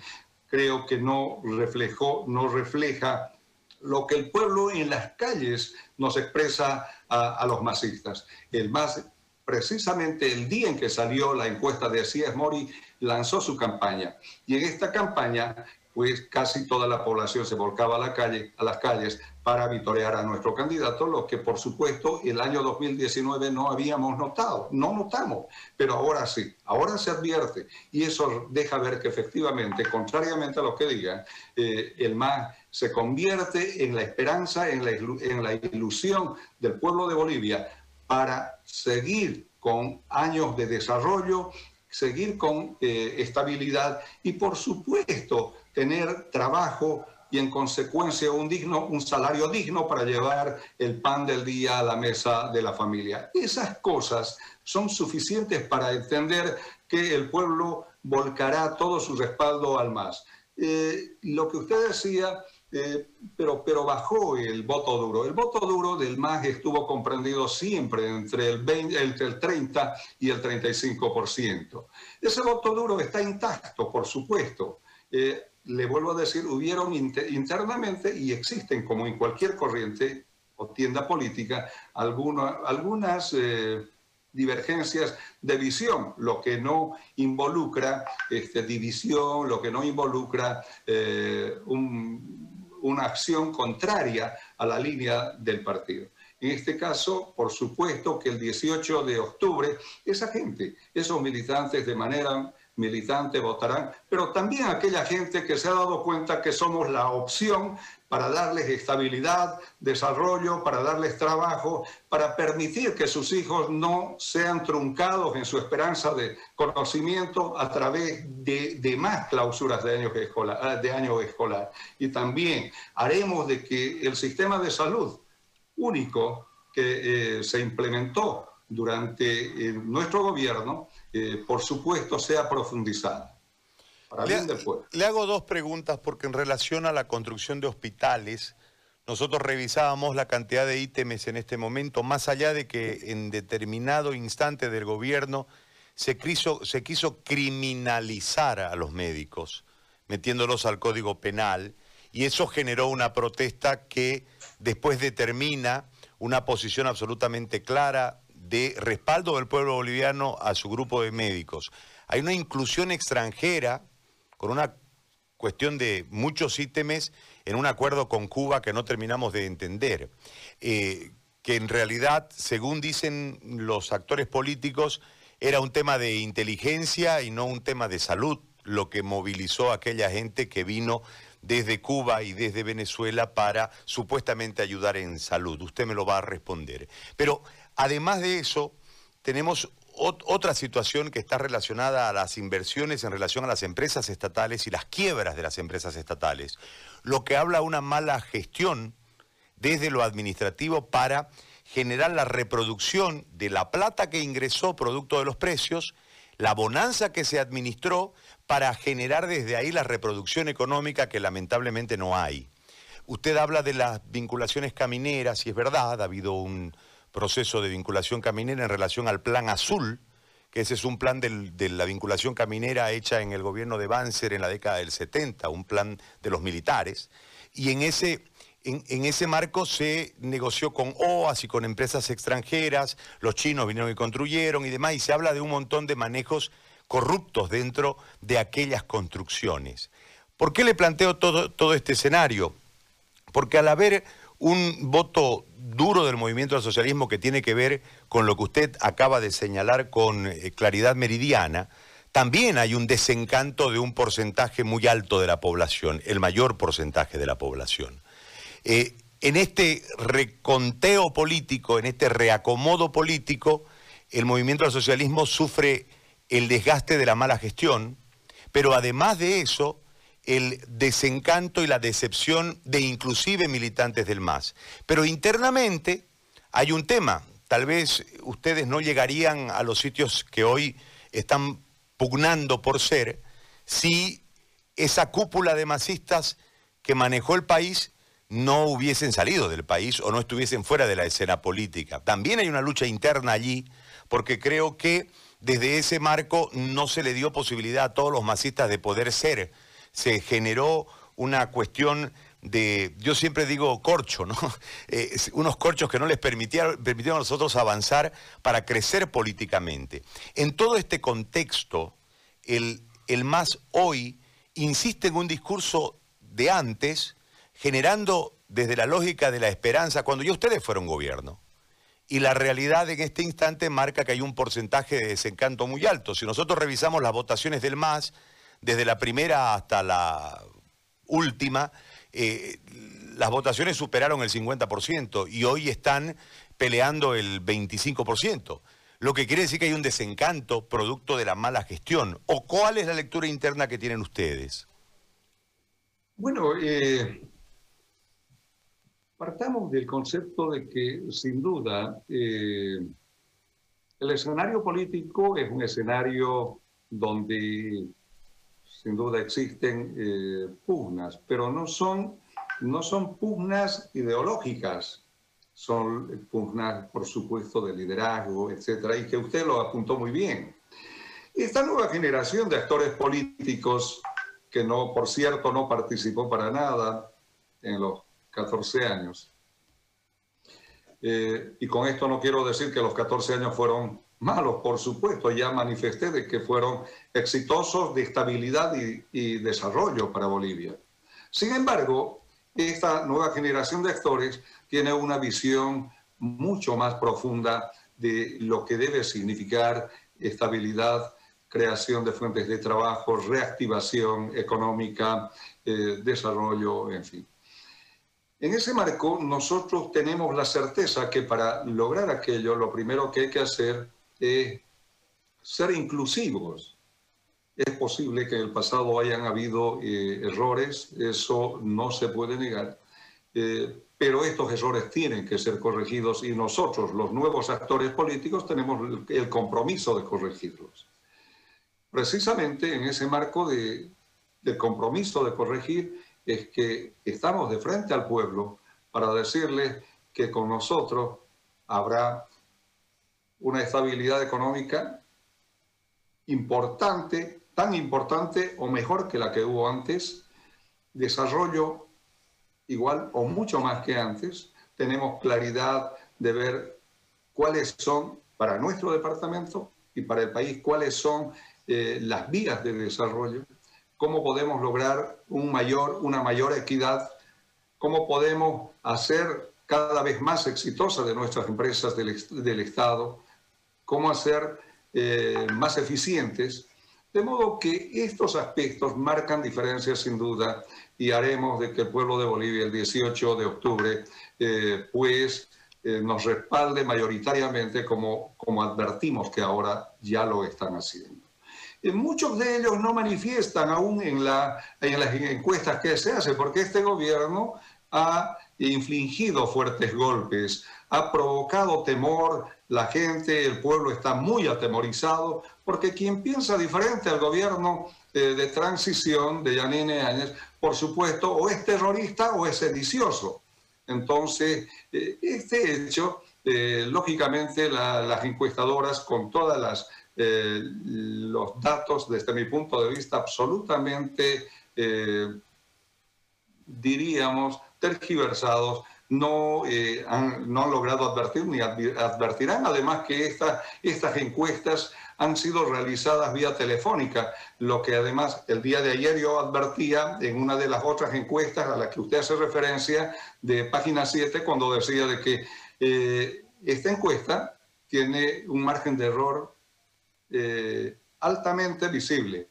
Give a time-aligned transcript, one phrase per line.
[0.46, 3.32] creo que no reflejó, no refleja
[3.80, 8.26] lo que el pueblo en las calles nos expresa a, los masistas.
[8.52, 9.04] El más,
[9.48, 12.68] precisamente el día en que salió la encuesta de CIES Mori,
[13.00, 14.14] lanzó su campaña.
[14.44, 15.64] Y en esta campaña
[15.94, 17.98] pues casi toda la población se volcaba a
[18.62, 23.68] las calles para vitorear a nuestro candidato, lo que por supuesto el año 2019 no
[23.68, 29.08] habíamos notado, no notamos, pero ahora sí, ahora se advierte y eso deja ver que
[29.08, 31.24] efectivamente, contrariamente a lo que digan,
[31.56, 37.08] eh, el MAS se convierte en la esperanza, en la, en la ilusión del pueblo
[37.08, 37.66] de Bolivia
[38.08, 41.50] para seguir con años de desarrollo,
[41.88, 49.00] seguir con eh, estabilidad y por supuesto tener trabajo y en consecuencia un, digno, un
[49.00, 53.30] salario digno para llevar el pan del día a la mesa de la familia.
[53.34, 56.56] Esas cosas son suficientes para entender
[56.88, 60.24] que el pueblo volcará todo su respaldo al MAS.
[60.56, 65.24] Eh, lo que usted decía, eh, pero, pero bajó el voto duro.
[65.24, 70.30] El voto duro del MAS estuvo comprendido siempre entre el, 20, entre el 30 y
[70.30, 71.86] el 35%.
[72.20, 74.80] Ese voto duro está intacto, por supuesto.
[75.10, 80.26] Eh, le vuelvo a decir, hubieron internamente y existen, como en cualquier corriente
[80.56, 83.86] o tienda política, algunas eh,
[84.32, 91.54] divergencias de visión, lo que no involucra este, división, lo que no involucra eh,
[92.82, 96.08] una acción contraria a la línea del partido.
[96.40, 101.96] En este caso, por supuesto que el 18 de octubre, esa gente, esos militantes de
[101.96, 107.10] manera militantes votarán, pero también aquella gente que se ha dado cuenta que somos la
[107.10, 107.76] opción
[108.08, 115.36] para darles estabilidad, desarrollo, para darles trabajo, para permitir que sus hijos no sean truncados
[115.36, 121.20] en su esperanza de conocimiento a través de, más clausuras de año, escolar, de año
[121.20, 121.70] escolar.
[121.98, 125.18] Y también haremos de que el sistema de salud
[125.76, 133.38] único que eh, se implementó durante eh, nuestro gobierno eh, por supuesto, sea profundizada.
[134.08, 134.58] Para le, bien
[134.92, 138.56] le hago dos preguntas porque en relación a la construcción de hospitales,
[139.06, 144.14] nosotros revisábamos la cantidad de ítems en este momento, más allá de que en determinado
[144.14, 145.46] instante del gobierno
[145.94, 149.64] se quiso, se quiso criminalizar a los médicos,
[150.08, 151.74] metiéndolos al Código Penal,
[152.12, 154.26] y eso generó una protesta que
[154.58, 161.12] después determina una posición absolutamente clara de respaldo del pueblo boliviano a su grupo de
[161.12, 161.70] médicos.
[162.06, 163.82] Hay una inclusión extranjera
[164.36, 164.74] con una
[165.36, 167.12] cuestión de muchos ítems
[167.44, 170.10] en un acuerdo con Cuba que no terminamos de entender,
[170.60, 175.00] eh, que en realidad, según dicen los actores políticos,
[175.40, 179.76] era un tema de inteligencia y no un tema de salud, lo que movilizó a
[179.76, 181.02] aquella gente que vino
[181.42, 185.62] desde Cuba y desde Venezuela para supuestamente ayudar en salud.
[185.62, 186.88] Usted me lo va a responder.
[187.16, 187.42] Pero
[187.78, 188.74] Además de eso,
[189.22, 194.66] tenemos otra situación que está relacionada a las inversiones en relación a las empresas estatales
[194.66, 196.58] y las quiebras de las empresas estatales,
[197.04, 198.96] lo que habla una mala gestión
[199.54, 201.28] desde lo administrativo para
[201.64, 205.94] generar la reproducción de la plata que ingresó producto de los precios,
[206.36, 208.12] la bonanza que se administró
[208.48, 212.50] para generar desde ahí la reproducción económica que lamentablemente no hay.
[213.06, 216.74] Usted habla de las vinculaciones camineras y es verdad, ha habido un
[217.18, 219.98] proceso de vinculación caminera en relación al plan azul,
[220.52, 224.32] que ese es un plan de la vinculación caminera hecha en el gobierno de Banzer
[224.32, 227.10] en la década del 70, un plan de los militares,
[227.52, 228.22] y en ese
[228.62, 233.96] en, ese marco se negoció con OAS y con empresas extranjeras, los chinos vinieron y
[233.96, 236.52] construyeron y demás, y se habla de un montón de manejos
[236.86, 239.90] corruptos dentro de aquellas construcciones.
[240.36, 242.54] ¿Por qué le planteo todo, todo este escenario?
[243.32, 244.04] Porque al haber
[244.38, 248.76] un voto duro del movimiento al socialismo que tiene que ver con lo que usted
[248.80, 251.68] acaba de señalar con eh, claridad meridiana,
[252.12, 257.18] también hay un desencanto de un porcentaje muy alto de la población, el mayor porcentaje
[257.18, 258.02] de la población.
[258.64, 263.64] Eh, en este reconteo político, en este reacomodo político,
[264.10, 265.86] el movimiento al socialismo sufre
[266.28, 267.98] el desgaste de la mala gestión,
[268.52, 269.80] pero además de eso,
[270.28, 274.54] el desencanto y la decepción de inclusive militantes del MAS.
[274.84, 276.06] Pero internamente
[276.52, 280.76] hay un tema, tal vez ustedes no llegarían a los sitios que hoy
[281.12, 281.64] están
[281.96, 283.22] pugnando por ser
[283.64, 284.22] si
[284.76, 286.36] esa cúpula de masistas
[286.82, 287.92] que manejó el país
[288.28, 292.00] no hubiesen salido del país o no estuviesen fuera de la escena política.
[292.00, 293.64] También hay una lucha interna allí,
[294.08, 295.10] porque creo que
[295.40, 299.52] desde ese marco no se le dio posibilidad a todos los masistas de poder ser.
[299.92, 304.34] Se generó una cuestión de, yo siempre digo corcho, ¿no?
[304.88, 310.02] Eh, unos corchos que no les permitieron, a nosotros avanzar para crecer políticamente.
[310.34, 311.94] En todo este contexto,
[312.44, 314.18] el, el MAS hoy
[314.54, 317.16] insiste en un discurso de antes,
[317.52, 321.40] generando desde la lógica de la esperanza, cuando ya ustedes fueron gobierno.
[322.06, 326.14] Y la realidad en este instante marca que hay un porcentaje de desencanto muy alto.
[326.14, 328.14] Si nosotros revisamos las votaciones del MAS,
[328.60, 330.42] desde la primera hasta la
[331.06, 331.72] última,
[332.12, 332.58] eh,
[333.16, 336.16] las votaciones superaron el 50% y hoy están
[336.56, 338.62] peleando el 25%.
[339.00, 342.18] Lo que quiere decir que hay un desencanto producto de la mala gestión.
[342.26, 344.66] ¿O cuál es la lectura interna que tienen ustedes?
[346.16, 347.28] Bueno, eh,
[349.18, 352.78] Partamos del concepto de que, sin duda, eh,
[353.98, 357.88] el escenario político es un escenario donde,
[358.68, 362.20] sin duda, existen eh, pugnas, pero no son,
[362.60, 365.04] no son pugnas ideológicas,
[365.52, 370.56] son pugnas, por supuesto, de liderazgo, etcétera, y que usted lo apuntó muy bien.
[371.34, 374.00] Esta nueva generación de actores políticos,
[374.50, 377.12] que no, por cierto, no participó para nada
[377.62, 379.32] en los 14 años.
[381.00, 385.30] Eh, y con esto no quiero decir que los 14 años fueron malos, por supuesto,
[385.30, 388.74] ya manifesté de que fueron exitosos de estabilidad
[389.12, 390.76] y, desarrollo para Bolivia.
[391.30, 392.22] Sin embargo,
[392.54, 399.04] esta nueva generación de actores tiene una visión mucho más profunda de lo que debe
[399.04, 401.14] significar estabilidad,
[401.48, 405.30] creación de fuentes de trabajo, reactivación económica,
[405.64, 407.26] eh, desarrollo, en fin.
[408.40, 413.30] En ese marco, nosotros tenemos la certeza que para lograr aquello, lo primero que hay
[413.30, 414.60] que hacer es
[415.42, 416.76] ser inclusivos.
[417.56, 422.78] Es posible que en el pasado hayan habido eh, errores, eso no se puede negar,
[423.34, 429.00] eh, pero estos errores tienen que ser corregidos y nosotros, los nuevos actores políticos, tenemos
[429.08, 430.86] el compromiso de corregirlos.
[431.90, 433.90] Precisamente en ese marco de,
[434.42, 438.58] del compromiso de corregir, es que estamos de frente al pueblo
[438.90, 441.18] para decirles que con nosotros
[441.66, 442.27] habrá
[443.40, 445.02] una estabilidad económica
[446.26, 450.24] importante, tan importante o mejor que la que hubo antes,
[450.92, 451.86] desarrollo
[452.66, 456.80] igual o mucho más que antes, tenemos claridad de ver
[457.32, 461.32] cuáles son para nuestro departamento y para el país, cuáles son
[461.66, 463.44] eh, las vías de desarrollo
[463.98, 467.10] cómo podemos lograr un mayor, una mayor equidad,
[467.76, 473.18] cómo podemos hacer cada vez más exitosas de nuestras empresas del, Estado,
[473.88, 474.60] cómo hacer
[474.92, 476.68] eh, más eficientes.
[477.10, 480.62] De modo que estos aspectos marcan diferencias sin duda
[480.98, 484.04] y haremos de que el pueblo de Bolivia el 18 de octubre
[484.38, 485.48] eh, pues
[485.82, 491.26] eh, nos respalde mayoritariamente como, como advertimos que ahora ya lo están haciendo.
[491.80, 496.34] Eh, muchos de ellos no manifiestan aún en, la, en las encuestas que se hace,
[496.34, 497.54] porque este gobierno
[497.90, 505.94] ha infligido fuertes golpes, ha provocado temor, la gente, el pueblo está muy atemorizado, porque
[505.94, 511.64] quien piensa diferente al gobierno eh, de transición de Yanine Áñez, por supuesto, o es
[511.64, 513.42] terrorista o es sedicioso.
[513.86, 519.88] Entonces, eh, este hecho, eh, lógicamente las encuestadoras con todas las
[520.20, 524.48] los datos desde mi punto de vista absolutamente
[526.66, 532.66] diríamos tergiversados no, eh, han, no han logrado advertir ni advertirán.
[532.66, 538.92] Además que estas encuestas han sido realizadas vía telefónica, lo que además el día de
[538.92, 543.14] ayer yo advertía en una de las otras encuestas a las que usted hace referencia
[543.42, 545.44] de página 7 cuando decía de que
[545.80, 549.56] eh, esta encuesta tiene un margen de error
[550.30, 552.48] eh, altamente visible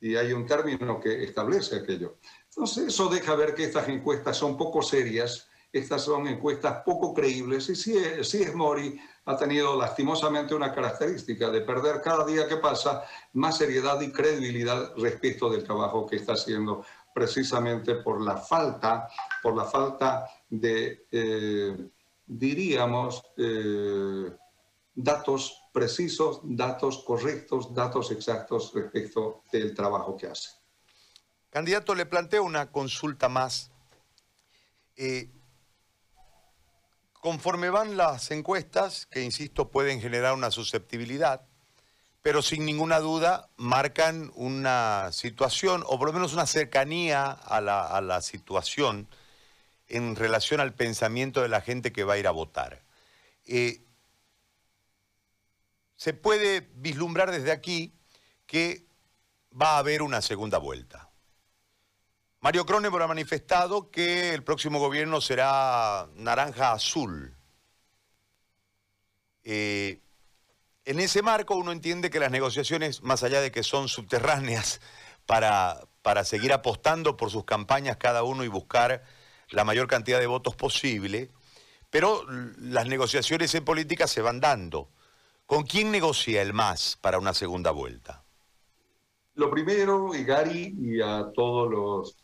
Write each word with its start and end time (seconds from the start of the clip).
y 0.00 0.16
hay 0.16 0.32
un 0.32 0.46
término 0.46 0.98
que 0.98 1.22
establece 1.22 1.76
aquello. 1.76 2.16
Entonces 2.50 2.88
eso 2.88 3.08
deja 3.08 3.34
ver 3.34 3.54
que 3.54 3.64
estas 3.64 3.88
encuestas 3.88 4.36
son 4.36 4.56
poco 4.56 4.82
serias 4.82 5.50
estas 5.72 6.02
son 6.02 6.26
encuestas 6.26 6.82
poco 6.84 7.14
creíbles 7.14 7.68
y 7.68 7.76
sí, 7.76 7.96
es 7.96 8.54
Mori 8.54 8.98
ha 9.26 9.36
tenido 9.36 9.76
lastimosamente 9.76 10.54
una 10.54 10.74
característica 10.74 11.48
de 11.50 11.60
perder 11.60 12.00
cada 12.02 12.24
día 12.24 12.48
que 12.48 12.56
pasa 12.56 13.04
más 13.34 13.58
seriedad 13.58 14.00
y 14.00 14.10
credibilidad 14.10 14.92
respecto 14.96 15.48
del 15.48 15.62
trabajo 15.62 16.06
que 16.06 16.16
está 16.16 16.32
haciendo 16.32 16.84
precisamente 17.14 17.96
por 17.96 18.20
la 18.20 18.36
falta, 18.36 19.08
por 19.42 19.56
la 19.56 19.64
falta 19.64 20.28
de, 20.48 21.06
eh, 21.10 21.90
diríamos, 22.26 23.22
eh, 23.36 24.32
datos 24.94 25.68
precisos, 25.72 26.40
datos 26.42 27.04
correctos, 27.04 27.72
datos 27.72 28.10
exactos 28.10 28.72
respecto 28.74 29.42
del 29.52 29.72
trabajo 29.74 30.16
que 30.16 30.26
hace. 30.26 30.59
Candidato, 31.50 31.94
le 31.94 32.06
planteo 32.06 32.42
una 32.42 32.70
consulta 32.70 33.28
más. 33.28 33.70
Eh, 34.96 35.28
Conforme 37.20 37.68
van 37.68 37.98
las 37.98 38.30
encuestas, 38.30 39.04
que 39.04 39.20
insisto 39.22 39.68
pueden 39.70 40.00
generar 40.00 40.32
una 40.32 40.50
susceptibilidad, 40.50 41.42
pero 42.22 42.40
sin 42.40 42.64
ninguna 42.64 42.98
duda 42.98 43.50
marcan 43.58 44.32
una 44.34 45.10
situación, 45.12 45.84
o 45.86 45.98
por 45.98 46.08
lo 46.08 46.14
menos 46.14 46.32
una 46.32 46.46
cercanía 46.46 47.30
a 47.30 47.60
la, 47.60 48.22
situación 48.22 49.06
en 49.88 50.16
relación 50.16 50.60
al 50.60 50.72
pensamiento 50.72 51.42
de 51.42 51.48
la 51.48 51.60
gente 51.60 51.92
que 51.92 52.04
va 52.04 52.14
a 52.14 52.18
ir 52.18 52.26
a 52.26 52.30
votar. 52.30 52.82
Eh, 53.46 53.82
se 55.96 56.14
puede 56.14 56.70
vislumbrar 56.76 57.30
desde 57.30 57.52
aquí 57.52 57.92
que 58.46 58.86
va 59.60 59.72
a 59.72 59.78
haber 59.78 60.00
una 60.00 60.22
segunda 60.22 60.56
vuelta. 60.56 61.09
Mario 62.42 62.64
Cronenberg 62.64 63.02
ha 63.02 63.08
manifestado 63.08 63.90
que 63.90 64.32
el 64.32 64.42
próximo 64.42 64.78
gobierno 64.78 65.20
será 65.20 66.08
naranja-azul. 66.16 67.36
Eh, 69.44 70.00
en 70.86 71.00
ese 71.00 71.20
marco 71.20 71.54
uno 71.54 71.70
entiende 71.70 72.08
que 72.08 72.18
las 72.18 72.30
negociaciones, 72.30 73.02
más 73.02 73.22
allá 73.22 73.42
de 73.42 73.52
que 73.52 73.62
son 73.62 73.88
subterráneas 73.88 74.80
para, 75.26 75.82
para 76.00 76.24
seguir 76.24 76.54
apostando 76.54 77.18
por 77.18 77.30
sus 77.30 77.44
campañas 77.44 77.98
cada 77.98 78.22
uno 78.22 78.42
y 78.42 78.48
buscar 78.48 79.04
la 79.50 79.64
mayor 79.64 79.86
cantidad 79.86 80.18
de 80.18 80.26
votos 80.26 80.56
posible, 80.56 81.30
pero 81.90 82.24
las 82.58 82.86
negociaciones 82.86 83.54
en 83.54 83.66
política 83.66 84.06
se 84.06 84.22
van 84.22 84.40
dando. 84.40 84.88
¿Con 85.44 85.64
quién 85.64 85.90
negocia 85.90 86.40
el 86.40 86.54
MAS 86.54 86.96
para 87.02 87.18
una 87.18 87.34
segunda 87.34 87.70
vuelta? 87.70 88.24
Lo 89.34 89.50
primero, 89.50 90.14
y 90.14 90.24
Gary, 90.24 90.74
y 90.80 91.02
a 91.02 91.30
todos 91.34 91.70
los 91.70 92.16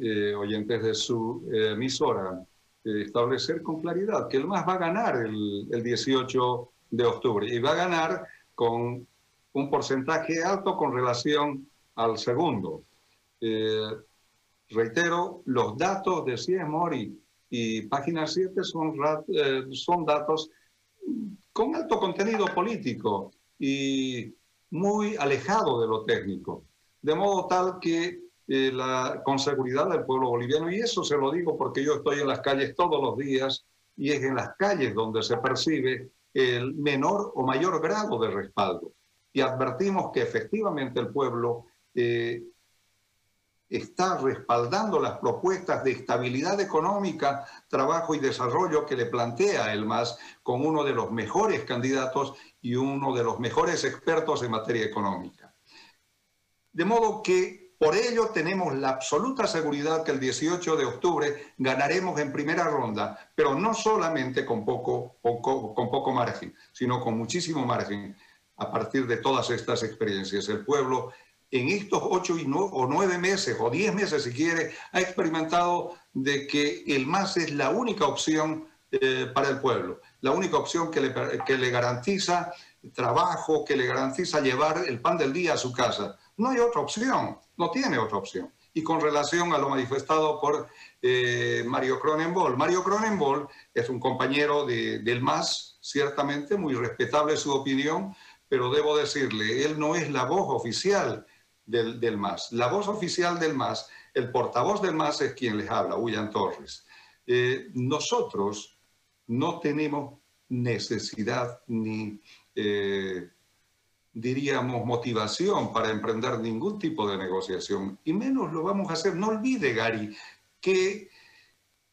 eh, 0.00 0.32
oyentes 0.32 0.80
de 0.80 0.94
su 0.94 1.48
eh, 1.52 1.72
emisora, 1.72 2.40
eh, 2.84 3.02
establecer 3.02 3.62
con 3.62 3.80
claridad 3.80 4.28
que 4.28 4.36
el 4.36 4.46
MAS 4.46 4.64
va 4.68 4.74
a 4.74 4.78
ganar 4.78 5.16
el, 5.16 5.66
el 5.72 5.82
18 5.82 6.70
de 6.90 7.04
octubre 7.04 7.52
y 7.52 7.58
va 7.58 7.72
a 7.72 7.88
ganar 7.88 8.24
con 8.54 9.04
un 9.54 9.70
porcentaje 9.70 10.44
alto 10.44 10.76
con 10.76 10.94
relación 10.94 11.68
al 11.96 12.16
segundo. 12.16 12.84
reitero, 14.70 15.42
los 15.46 15.76
datos 15.76 16.24
de 16.26 16.38
CIES 16.38 16.68
Mori 16.68 17.20
y 17.50 17.82
Página 17.82 18.24
7 18.26 18.62
son, 18.62 18.94
son 19.72 20.04
datos 20.04 20.50
con 21.52 21.74
alto 21.74 21.98
contenido 21.98 22.46
político 22.54 23.32
y 23.58 24.32
muy 24.70 25.16
alejado 25.16 25.80
de 25.80 25.88
lo 25.88 26.04
técnico. 26.04 26.64
De 27.02 27.14
modo 27.16 27.48
tal 27.48 27.78
que 27.80 28.27
eh, 28.50 28.72
con 29.24 29.38
seguridad 29.38 29.88
del 29.90 30.04
pueblo 30.04 30.30
boliviano. 30.30 30.70
Y 30.70 30.80
eso 30.80 31.04
se 31.04 31.16
lo 31.16 31.30
digo 31.30 31.56
porque 31.56 31.84
yo 31.84 31.96
estoy 31.96 32.20
en 32.20 32.28
las 32.28 32.40
calles 32.40 32.74
todos 32.74 33.00
los 33.02 33.16
días 33.18 33.66
y 33.94 34.10
es 34.10 34.22
en 34.22 34.36
las 34.36 34.56
calles 34.56 34.94
donde 34.94 35.22
se 35.22 35.36
percibe 35.36 36.12
el 36.32 36.74
menor 36.74 37.32
o 37.34 37.44
mayor 37.44 37.80
grado 37.82 38.18
de 38.18 38.30
respaldo. 38.30 38.94
Y 39.32 39.42
advertimos 39.42 40.10
que 40.12 40.22
efectivamente 40.22 40.98
el 40.98 41.08
pueblo 41.08 41.66
eh, 41.94 42.42
está 43.68 44.16
respaldando 44.16 44.98
las 44.98 45.18
propuestas 45.18 45.84
de 45.84 45.90
estabilidad 45.90 46.58
económica, 46.60 47.44
trabajo 47.68 48.14
y 48.14 48.18
desarrollo 48.18 48.86
que 48.86 48.96
le 48.96 49.06
plantea 49.06 49.72
el 49.74 49.84
MAS 49.84 50.18
con 50.42 50.64
uno 50.64 50.84
de 50.84 50.94
los 50.94 51.12
mejores 51.12 51.64
candidatos 51.64 52.32
y 52.62 52.76
uno 52.76 53.14
de 53.14 53.24
los 53.24 53.38
mejores 53.38 53.84
expertos 53.84 54.42
en 54.42 54.52
materia 54.52 54.86
económica. 54.86 55.54
De 56.72 56.84
modo 56.84 57.22
que 57.22 57.67
por 57.78 57.94
ello 57.94 58.30
tenemos 58.34 58.74
la 58.74 58.90
absoluta 58.90 59.46
seguridad 59.46 60.02
que 60.04 60.10
el 60.10 60.20
18 60.20 60.76
de 60.76 60.84
octubre 60.84 61.54
ganaremos 61.56 62.18
en 62.20 62.32
primera 62.32 62.64
ronda, 62.64 63.30
pero 63.34 63.54
no 63.54 63.72
solamente 63.72 64.44
con 64.44 64.64
poco, 64.64 65.16
con 65.22 65.90
poco 65.90 66.12
margen, 66.12 66.54
sino 66.72 67.00
con 67.00 67.16
muchísimo 67.16 67.64
margen 67.64 68.16
a 68.56 68.70
partir 68.70 69.06
de 69.06 69.18
todas 69.18 69.50
estas 69.50 69.84
experiencias. 69.84 70.48
El 70.48 70.64
pueblo 70.64 71.12
en 71.50 71.68
estos 71.68 72.02
ocho 72.02 72.36
y 72.36 72.46
o 72.52 72.86
nueve 72.86 73.16
meses, 73.16 73.56
o 73.58 73.70
diez 73.70 73.94
meses 73.94 74.24
si 74.24 74.32
quiere, 74.32 74.72
ha 74.92 75.00
experimentado 75.00 75.94
de 76.12 76.46
que 76.46 76.84
el 76.86 77.06
MAS 77.06 77.36
es 77.36 77.52
la 77.52 77.70
única 77.70 78.06
opción 78.06 78.68
eh, 78.90 79.30
para 79.34 79.48
el 79.48 79.60
pueblo, 79.60 80.00
la 80.20 80.32
única 80.32 80.56
opción 80.56 80.90
que 80.90 81.00
le, 81.00 81.14
que 81.46 81.56
le 81.56 81.70
garantiza 81.70 82.52
trabajo, 82.94 83.64
que 83.64 83.76
le 83.76 83.86
garantiza 83.86 84.40
llevar 84.40 84.84
el 84.86 85.00
pan 85.00 85.18
del 85.18 85.32
día 85.32 85.54
a 85.54 85.58
su 85.58 85.72
casa. 85.72 86.18
No 86.38 86.48
hay 86.48 86.58
otra 86.58 86.80
opción 86.80 87.38
no 87.58 87.70
tiene 87.70 87.98
otra 87.98 88.16
opción. 88.16 88.50
Y 88.72 88.82
con 88.82 89.00
relación 89.00 89.52
a 89.52 89.58
lo 89.58 89.68
manifestado 89.68 90.40
por 90.40 90.68
eh, 91.02 91.64
Mario 91.66 92.00
Cronenbol, 92.00 92.56
Mario 92.56 92.82
Cronenbol 92.82 93.48
es 93.74 93.88
un 93.88 93.98
compañero 93.98 94.64
del 94.64 95.20
MAS, 95.20 95.78
ciertamente 95.80 96.56
muy 96.56 96.74
respetable 96.74 97.36
su 97.36 97.52
opinión, 97.52 98.14
pero 98.48 98.70
debo 98.70 98.96
decirle, 98.96 99.64
él 99.64 99.78
no 99.78 99.96
es 99.96 100.10
la 100.10 100.24
voz 100.24 100.46
oficial 100.48 101.26
del, 101.66 102.16
MAS. 102.16 102.52
La 102.52 102.68
voz 102.68 102.88
oficial 102.88 103.38
del 103.38 103.54
MAS, 103.54 103.90
el 104.14 104.30
portavoz 104.30 104.80
del 104.80 104.94
MAS 104.94 105.20
es 105.20 105.34
quien 105.34 105.58
les 105.58 105.68
habla, 105.68 105.96
William 105.96 106.30
Torres. 106.30 106.86
Eh, 107.26 107.70
nosotros 107.74 108.78
no 109.26 109.58
tenemos 109.58 110.20
necesidad 110.48 111.60
ni 111.66 112.20
eh, 112.54 113.28
diríamos, 114.20 114.84
motivación 114.84 115.72
para 115.72 115.90
emprender 115.90 116.38
ningún 116.40 116.78
tipo 116.78 117.08
de 117.08 117.16
negociación, 117.16 117.98
y 118.04 118.12
menos 118.12 118.52
lo 118.52 118.62
vamos 118.62 118.90
a 118.90 118.94
hacer. 118.94 119.14
No 119.14 119.28
olvide, 119.28 119.72
Gary, 119.74 120.16
que 120.60 121.10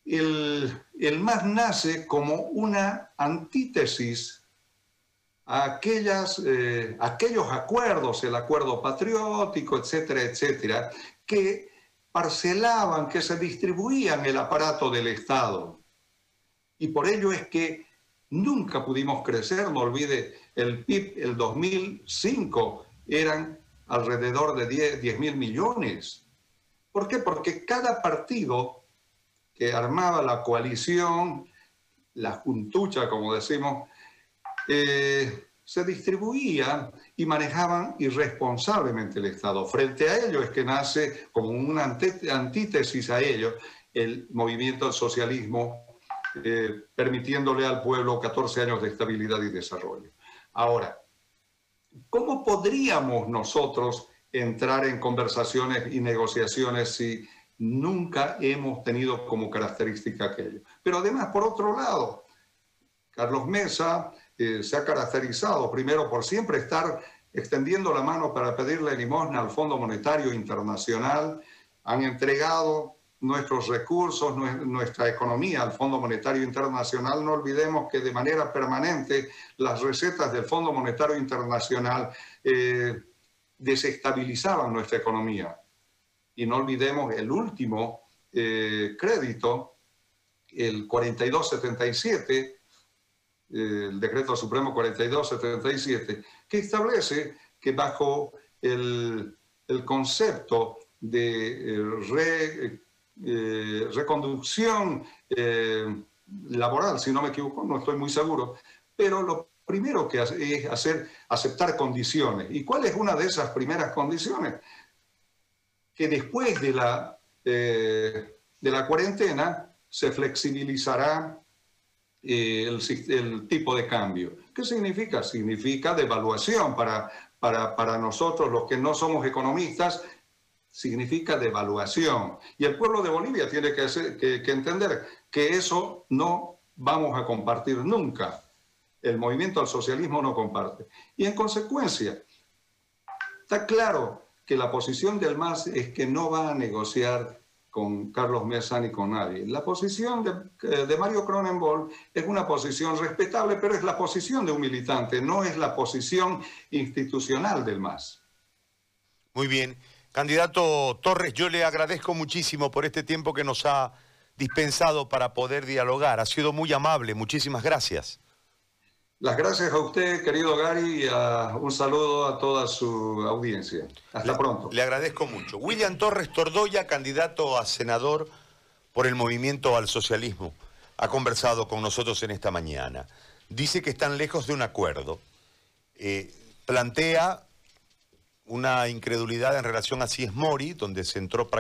el, 0.06 0.82
el 1.00 1.20
MAS 1.20 1.46
nace 1.46 2.08
como 2.08 2.36
una 2.36 3.12
antítesis 3.18 4.44
a 5.46 5.76
aquellas, 5.76 6.42
eh, 6.46 6.98
aquellos 7.00 7.52
acuerdos, 7.52 8.24
el 8.24 8.36
acuerdo 8.36 8.82
patriótico, 8.82 9.78
etcétera, 9.78 10.24
etcétera, 10.24 10.90
que 11.26 11.70
parcelaban, 12.12 13.08
que 13.08 13.22
se 13.22 13.38
distribuían 13.38 14.26
el 14.26 14.38
aparato 14.38 14.90
del 14.90 15.08
Estado. 15.08 15.82
Y 16.80 16.88
por 16.88 17.08
ello 17.08 17.32
es 17.32 17.48
que 17.48 17.86
nunca 18.30 18.86
pudimos 18.86 19.24
crecer, 19.24 19.72
no 19.72 19.82
olvide, 19.82 20.36
el 20.56 20.84
PIB 20.86 21.14
el 21.18 21.38
2005 21.38 22.86
eran 23.08 23.60
alrededor 23.88 24.56
de 24.56 24.98
10 24.98 25.20
mil 25.20 25.36
millones. 25.36 26.26
¿Por 26.92 27.08
qué? 27.08 27.20
Porque 27.20 27.66
cada 27.66 28.02
partido 28.02 28.86
que 29.54 29.74
armaba 29.74 30.22
la 30.22 30.42
coalición, 30.44 31.48
la 32.16 32.34
juntucha, 32.34 33.10
como 33.10 33.34
decimos, 33.34 33.90
eh, 34.68 35.48
se 35.64 35.84
distribuía 35.84 36.92
y 37.16 37.26
manejaban 37.26 37.96
irresponsablemente 38.00 39.20
el 39.20 39.26
Estado. 39.26 39.66
Frente 39.66 40.10
a 40.10 40.26
ello 40.26 40.44
es 40.44 40.52
que 40.52 40.64
nace 40.64 41.28
como 41.32 41.50
una 41.50 41.84
antítesis 41.84 43.10
a 43.10 43.20
ello 43.20 43.56
el 43.94 44.28
movimiento 44.32 44.86
del 44.86 44.94
socialismo, 44.94 45.95
eh, 46.44 46.84
permitiéndole 46.94 47.66
al 47.66 47.82
pueblo 47.82 48.20
14 48.20 48.62
años 48.62 48.82
de 48.82 48.90
estabilidad 48.90 49.42
y 49.42 49.50
desarrollo. 49.50 50.12
Ahora, 50.54 51.00
¿cómo 52.10 52.44
podríamos 52.44 53.28
nosotros 53.28 54.10
entrar 54.32 54.86
en 54.86 55.00
conversaciones 55.00 55.94
y 55.94 56.02
negociaciones 56.02 56.90
si 56.96 57.28
nunca 57.58 58.38
hemos 58.42 58.84
tenido 58.84 59.26
como 59.26 59.50
característica 59.50 60.26
aquello? 60.26 60.62
Pero 60.84 60.98
además, 60.98 61.28
por 61.28 61.44
otro 61.44 61.76
lado, 61.76 62.26
Carlos 63.12 63.48
Mesa 63.48 64.12
eh, 64.38 64.62
se 64.62 64.76
ha 64.76 64.84
caracterizado 64.84 65.72
primero 65.72 66.10
por 66.10 66.24
siempre 66.24 66.58
estar 66.58 67.02
extendiendo 67.32 67.94
la 67.94 68.02
mano 68.02 68.34
para 68.34 68.56
pedirle 68.56 68.96
limosna 68.96 69.42
al 69.42 69.50
Fondo 69.50 69.78
Monetario 69.78 70.34
Internacional, 70.34 71.42
han 71.84 72.04
entregado 72.04 72.96
nuestros 73.26 73.68
recursos, 73.68 74.36
nuestra 74.38 75.10
economía 75.10 75.64
al 75.64 75.72
Fondo 75.72 76.00
Monetario 76.00 76.44
Internacional. 76.44 77.24
No 77.24 77.34
olvidemos 77.34 77.92
que 77.92 78.00
de 78.00 78.12
manera 78.12 78.52
permanente 78.54 79.30
las 79.58 79.82
recetas 79.82 80.32
del 80.32 80.46
Fondo 80.46 80.72
Monetario 80.72 81.18
Internacional 81.18 82.10
eh, 82.44 83.02
desestabilizaban 83.58 84.72
nuestra 84.72 85.00
economía. 85.00 85.60
Y 86.36 86.46
no 86.46 86.58
olvidemos 86.58 87.14
el 87.14 87.32
último 87.32 88.02
eh, 88.32 88.96
crédito, 89.00 89.78
el 90.50 90.88
4277, 90.88 92.60
el 93.52 94.00
decreto 94.00 94.36
supremo 94.36 94.74
4277, 94.74 96.24
que 96.48 96.58
establece 96.60 97.38
que 97.60 97.72
bajo 97.72 98.34
el, 98.62 99.38
concepto 99.84 100.78
de 101.00 101.76
eh, 101.76 102.82
eh, 103.24 103.88
reconducción 103.94 105.06
eh, 105.30 106.04
laboral, 106.50 107.00
si 107.00 107.12
no 107.12 107.22
me 107.22 107.30
equivoco, 107.30 107.64
no 107.64 107.80
estoy 107.80 107.98
muy 107.98 108.10
seguro, 108.10 108.56
pero 108.96 109.22
lo 109.22 109.50
primero 109.66 110.08
que 110.08 110.20
hace 110.20 110.56
es 110.56 110.66
hacer, 110.66 111.10
aceptar 111.30 111.76
condiciones. 111.76 112.48
¿Y 112.50 112.64
cuál 112.64 112.86
es 112.86 112.96
una 112.96 113.16
de 113.16 113.26
esas 113.26 113.52
primeras 113.52 113.94
condiciones? 113.94 114.56
Que 115.94 116.08
después 116.08 116.60
de 116.62 116.74
la, 116.74 117.20
de 117.44 118.38
la 118.62 118.86
cuarentena 118.86 119.76
se 119.90 120.12
flexibilizará 120.12 121.40
eh, 122.28 122.68
el, 122.68 123.48
tipo 123.48 123.76
de 123.76 123.86
cambio. 123.86 124.38
¿Qué 124.54 124.64
significa? 124.64 125.22
Significa 125.22 125.94
devaluación. 125.94 126.76
Para, 126.76 127.12
para, 127.40 127.76
para 127.76 128.00
nosotros, 128.00 128.52
los 128.52 128.68
que 128.68 128.78
no 128.78 128.96
somos 128.96 129.24
economistas, 129.28 130.04
significa 130.76 131.38
devaluación. 131.38 132.38
Y 132.58 132.66
el 132.66 132.78
pueblo 132.78 133.02
de 133.02 133.10
Bolivia 133.10 133.50
tiene 133.50 133.74
que, 133.74 134.52
entender 134.52 135.08
que 135.32 135.48
eso 135.48 136.06
no 136.10 136.60
vamos 136.76 137.18
a 137.18 137.26
compartir 137.26 137.78
nunca. 137.78 138.44
El 139.02 139.18
movimiento 139.18 139.62
al 139.62 139.68
socialismo 139.68 140.22
no 140.22 140.34
comparte. 140.34 140.88
Y 141.16 141.28
en 141.28 141.34
consecuencia, 141.34 142.22
está 143.44 143.66
claro 143.66 144.28
que 144.46 144.58
la 144.58 144.70
posición 144.70 145.18
del 145.18 145.38
MAS 145.38 145.68
es 145.68 145.94
que 145.94 146.06
no 146.06 146.30
va 146.30 146.50
a 146.50 146.56
negociar 146.56 147.40
con 147.70 148.12
Carlos 148.12 148.46
Mesa 148.46 148.78
ni 148.78 148.92
con 148.92 149.12
nadie. 149.12 149.48
La 149.48 149.64
posición 149.64 150.26
de, 150.26 150.86
de, 150.86 150.98
Mario 150.98 151.26
Cronenberg 151.26 151.88
es 152.14 152.28
una 152.28 152.46
posición 152.46 153.00
respetable, 153.00 153.56
pero 153.56 153.76
es 153.76 153.84
la 153.84 153.98
posición 153.98 154.46
de 154.46 154.52
un 154.52 154.60
militante, 154.60 155.22
no 155.22 155.46
es 155.46 155.58
la 155.58 155.74
posición 155.74 156.44
institucional 156.72 157.64
del 157.64 157.80
MAS. 157.80 158.22
Muy 159.34 159.48
bien. 159.48 159.78
Candidato 160.16 160.98
Torres, 161.04 161.34
yo 161.34 161.50
le 161.50 161.66
agradezco 161.66 162.14
muchísimo 162.14 162.72
por 162.72 162.86
este 162.86 163.04
tiempo 163.04 163.34
que 163.34 163.44
nos 163.44 163.66
ha 163.66 163.92
dispensado 164.38 165.10
para 165.10 165.34
poder 165.34 165.66
dialogar. 165.66 166.22
Ha 166.22 166.26
sido 166.26 166.54
muy 166.54 166.72
amable. 166.72 167.14
Muchísimas 167.14 167.64
gracias. 167.64 168.22
Las 169.20 169.36
gracias 169.36 169.74
a 169.74 169.78
usted, 169.78 170.24
querido 170.24 170.56
Gary, 170.56 171.04
y 171.04 171.08
un 171.08 171.70
saludo 171.70 172.28
a 172.28 172.40
toda 172.40 172.66
su 172.66 173.26
audiencia. 173.28 173.90
Hasta 174.14 174.38
pronto. 174.38 174.70
Le 174.72 174.82
agradezco 174.82 175.26
mucho. 175.26 175.58
William 175.58 175.98
Torres 175.98 176.32
Tordoya, 176.32 176.88
candidato 176.88 177.60
a 177.60 177.66
senador 177.66 178.30
por 178.94 179.08
el 179.08 179.16
Movimiento 179.16 179.76
al 179.76 179.90
Socialismo, 179.90 180.54
ha 180.96 181.10
conversado 181.10 181.68
con 181.68 181.82
nosotros 181.82 182.24
en 182.24 182.32
esta 182.32 182.52
mañana. 182.52 183.06
Dice 183.50 183.82
que 183.82 183.90
están 183.90 184.18
lejos 184.18 184.48
de 184.48 184.54
un 184.54 184.62
acuerdo. 184.62 185.20
Eh, 185.98 186.34
plantea 186.66 187.44
una 188.46 188.88
incredulidad 188.90 189.58
en 189.58 189.64
relación 189.64 190.02
a 190.02 190.08
si 190.08 190.24
es 190.24 190.34
Mori, 190.34 190.74
donde 190.74 191.04
se 191.04 191.20
entró 191.20 191.48
prácticamente 191.48 191.56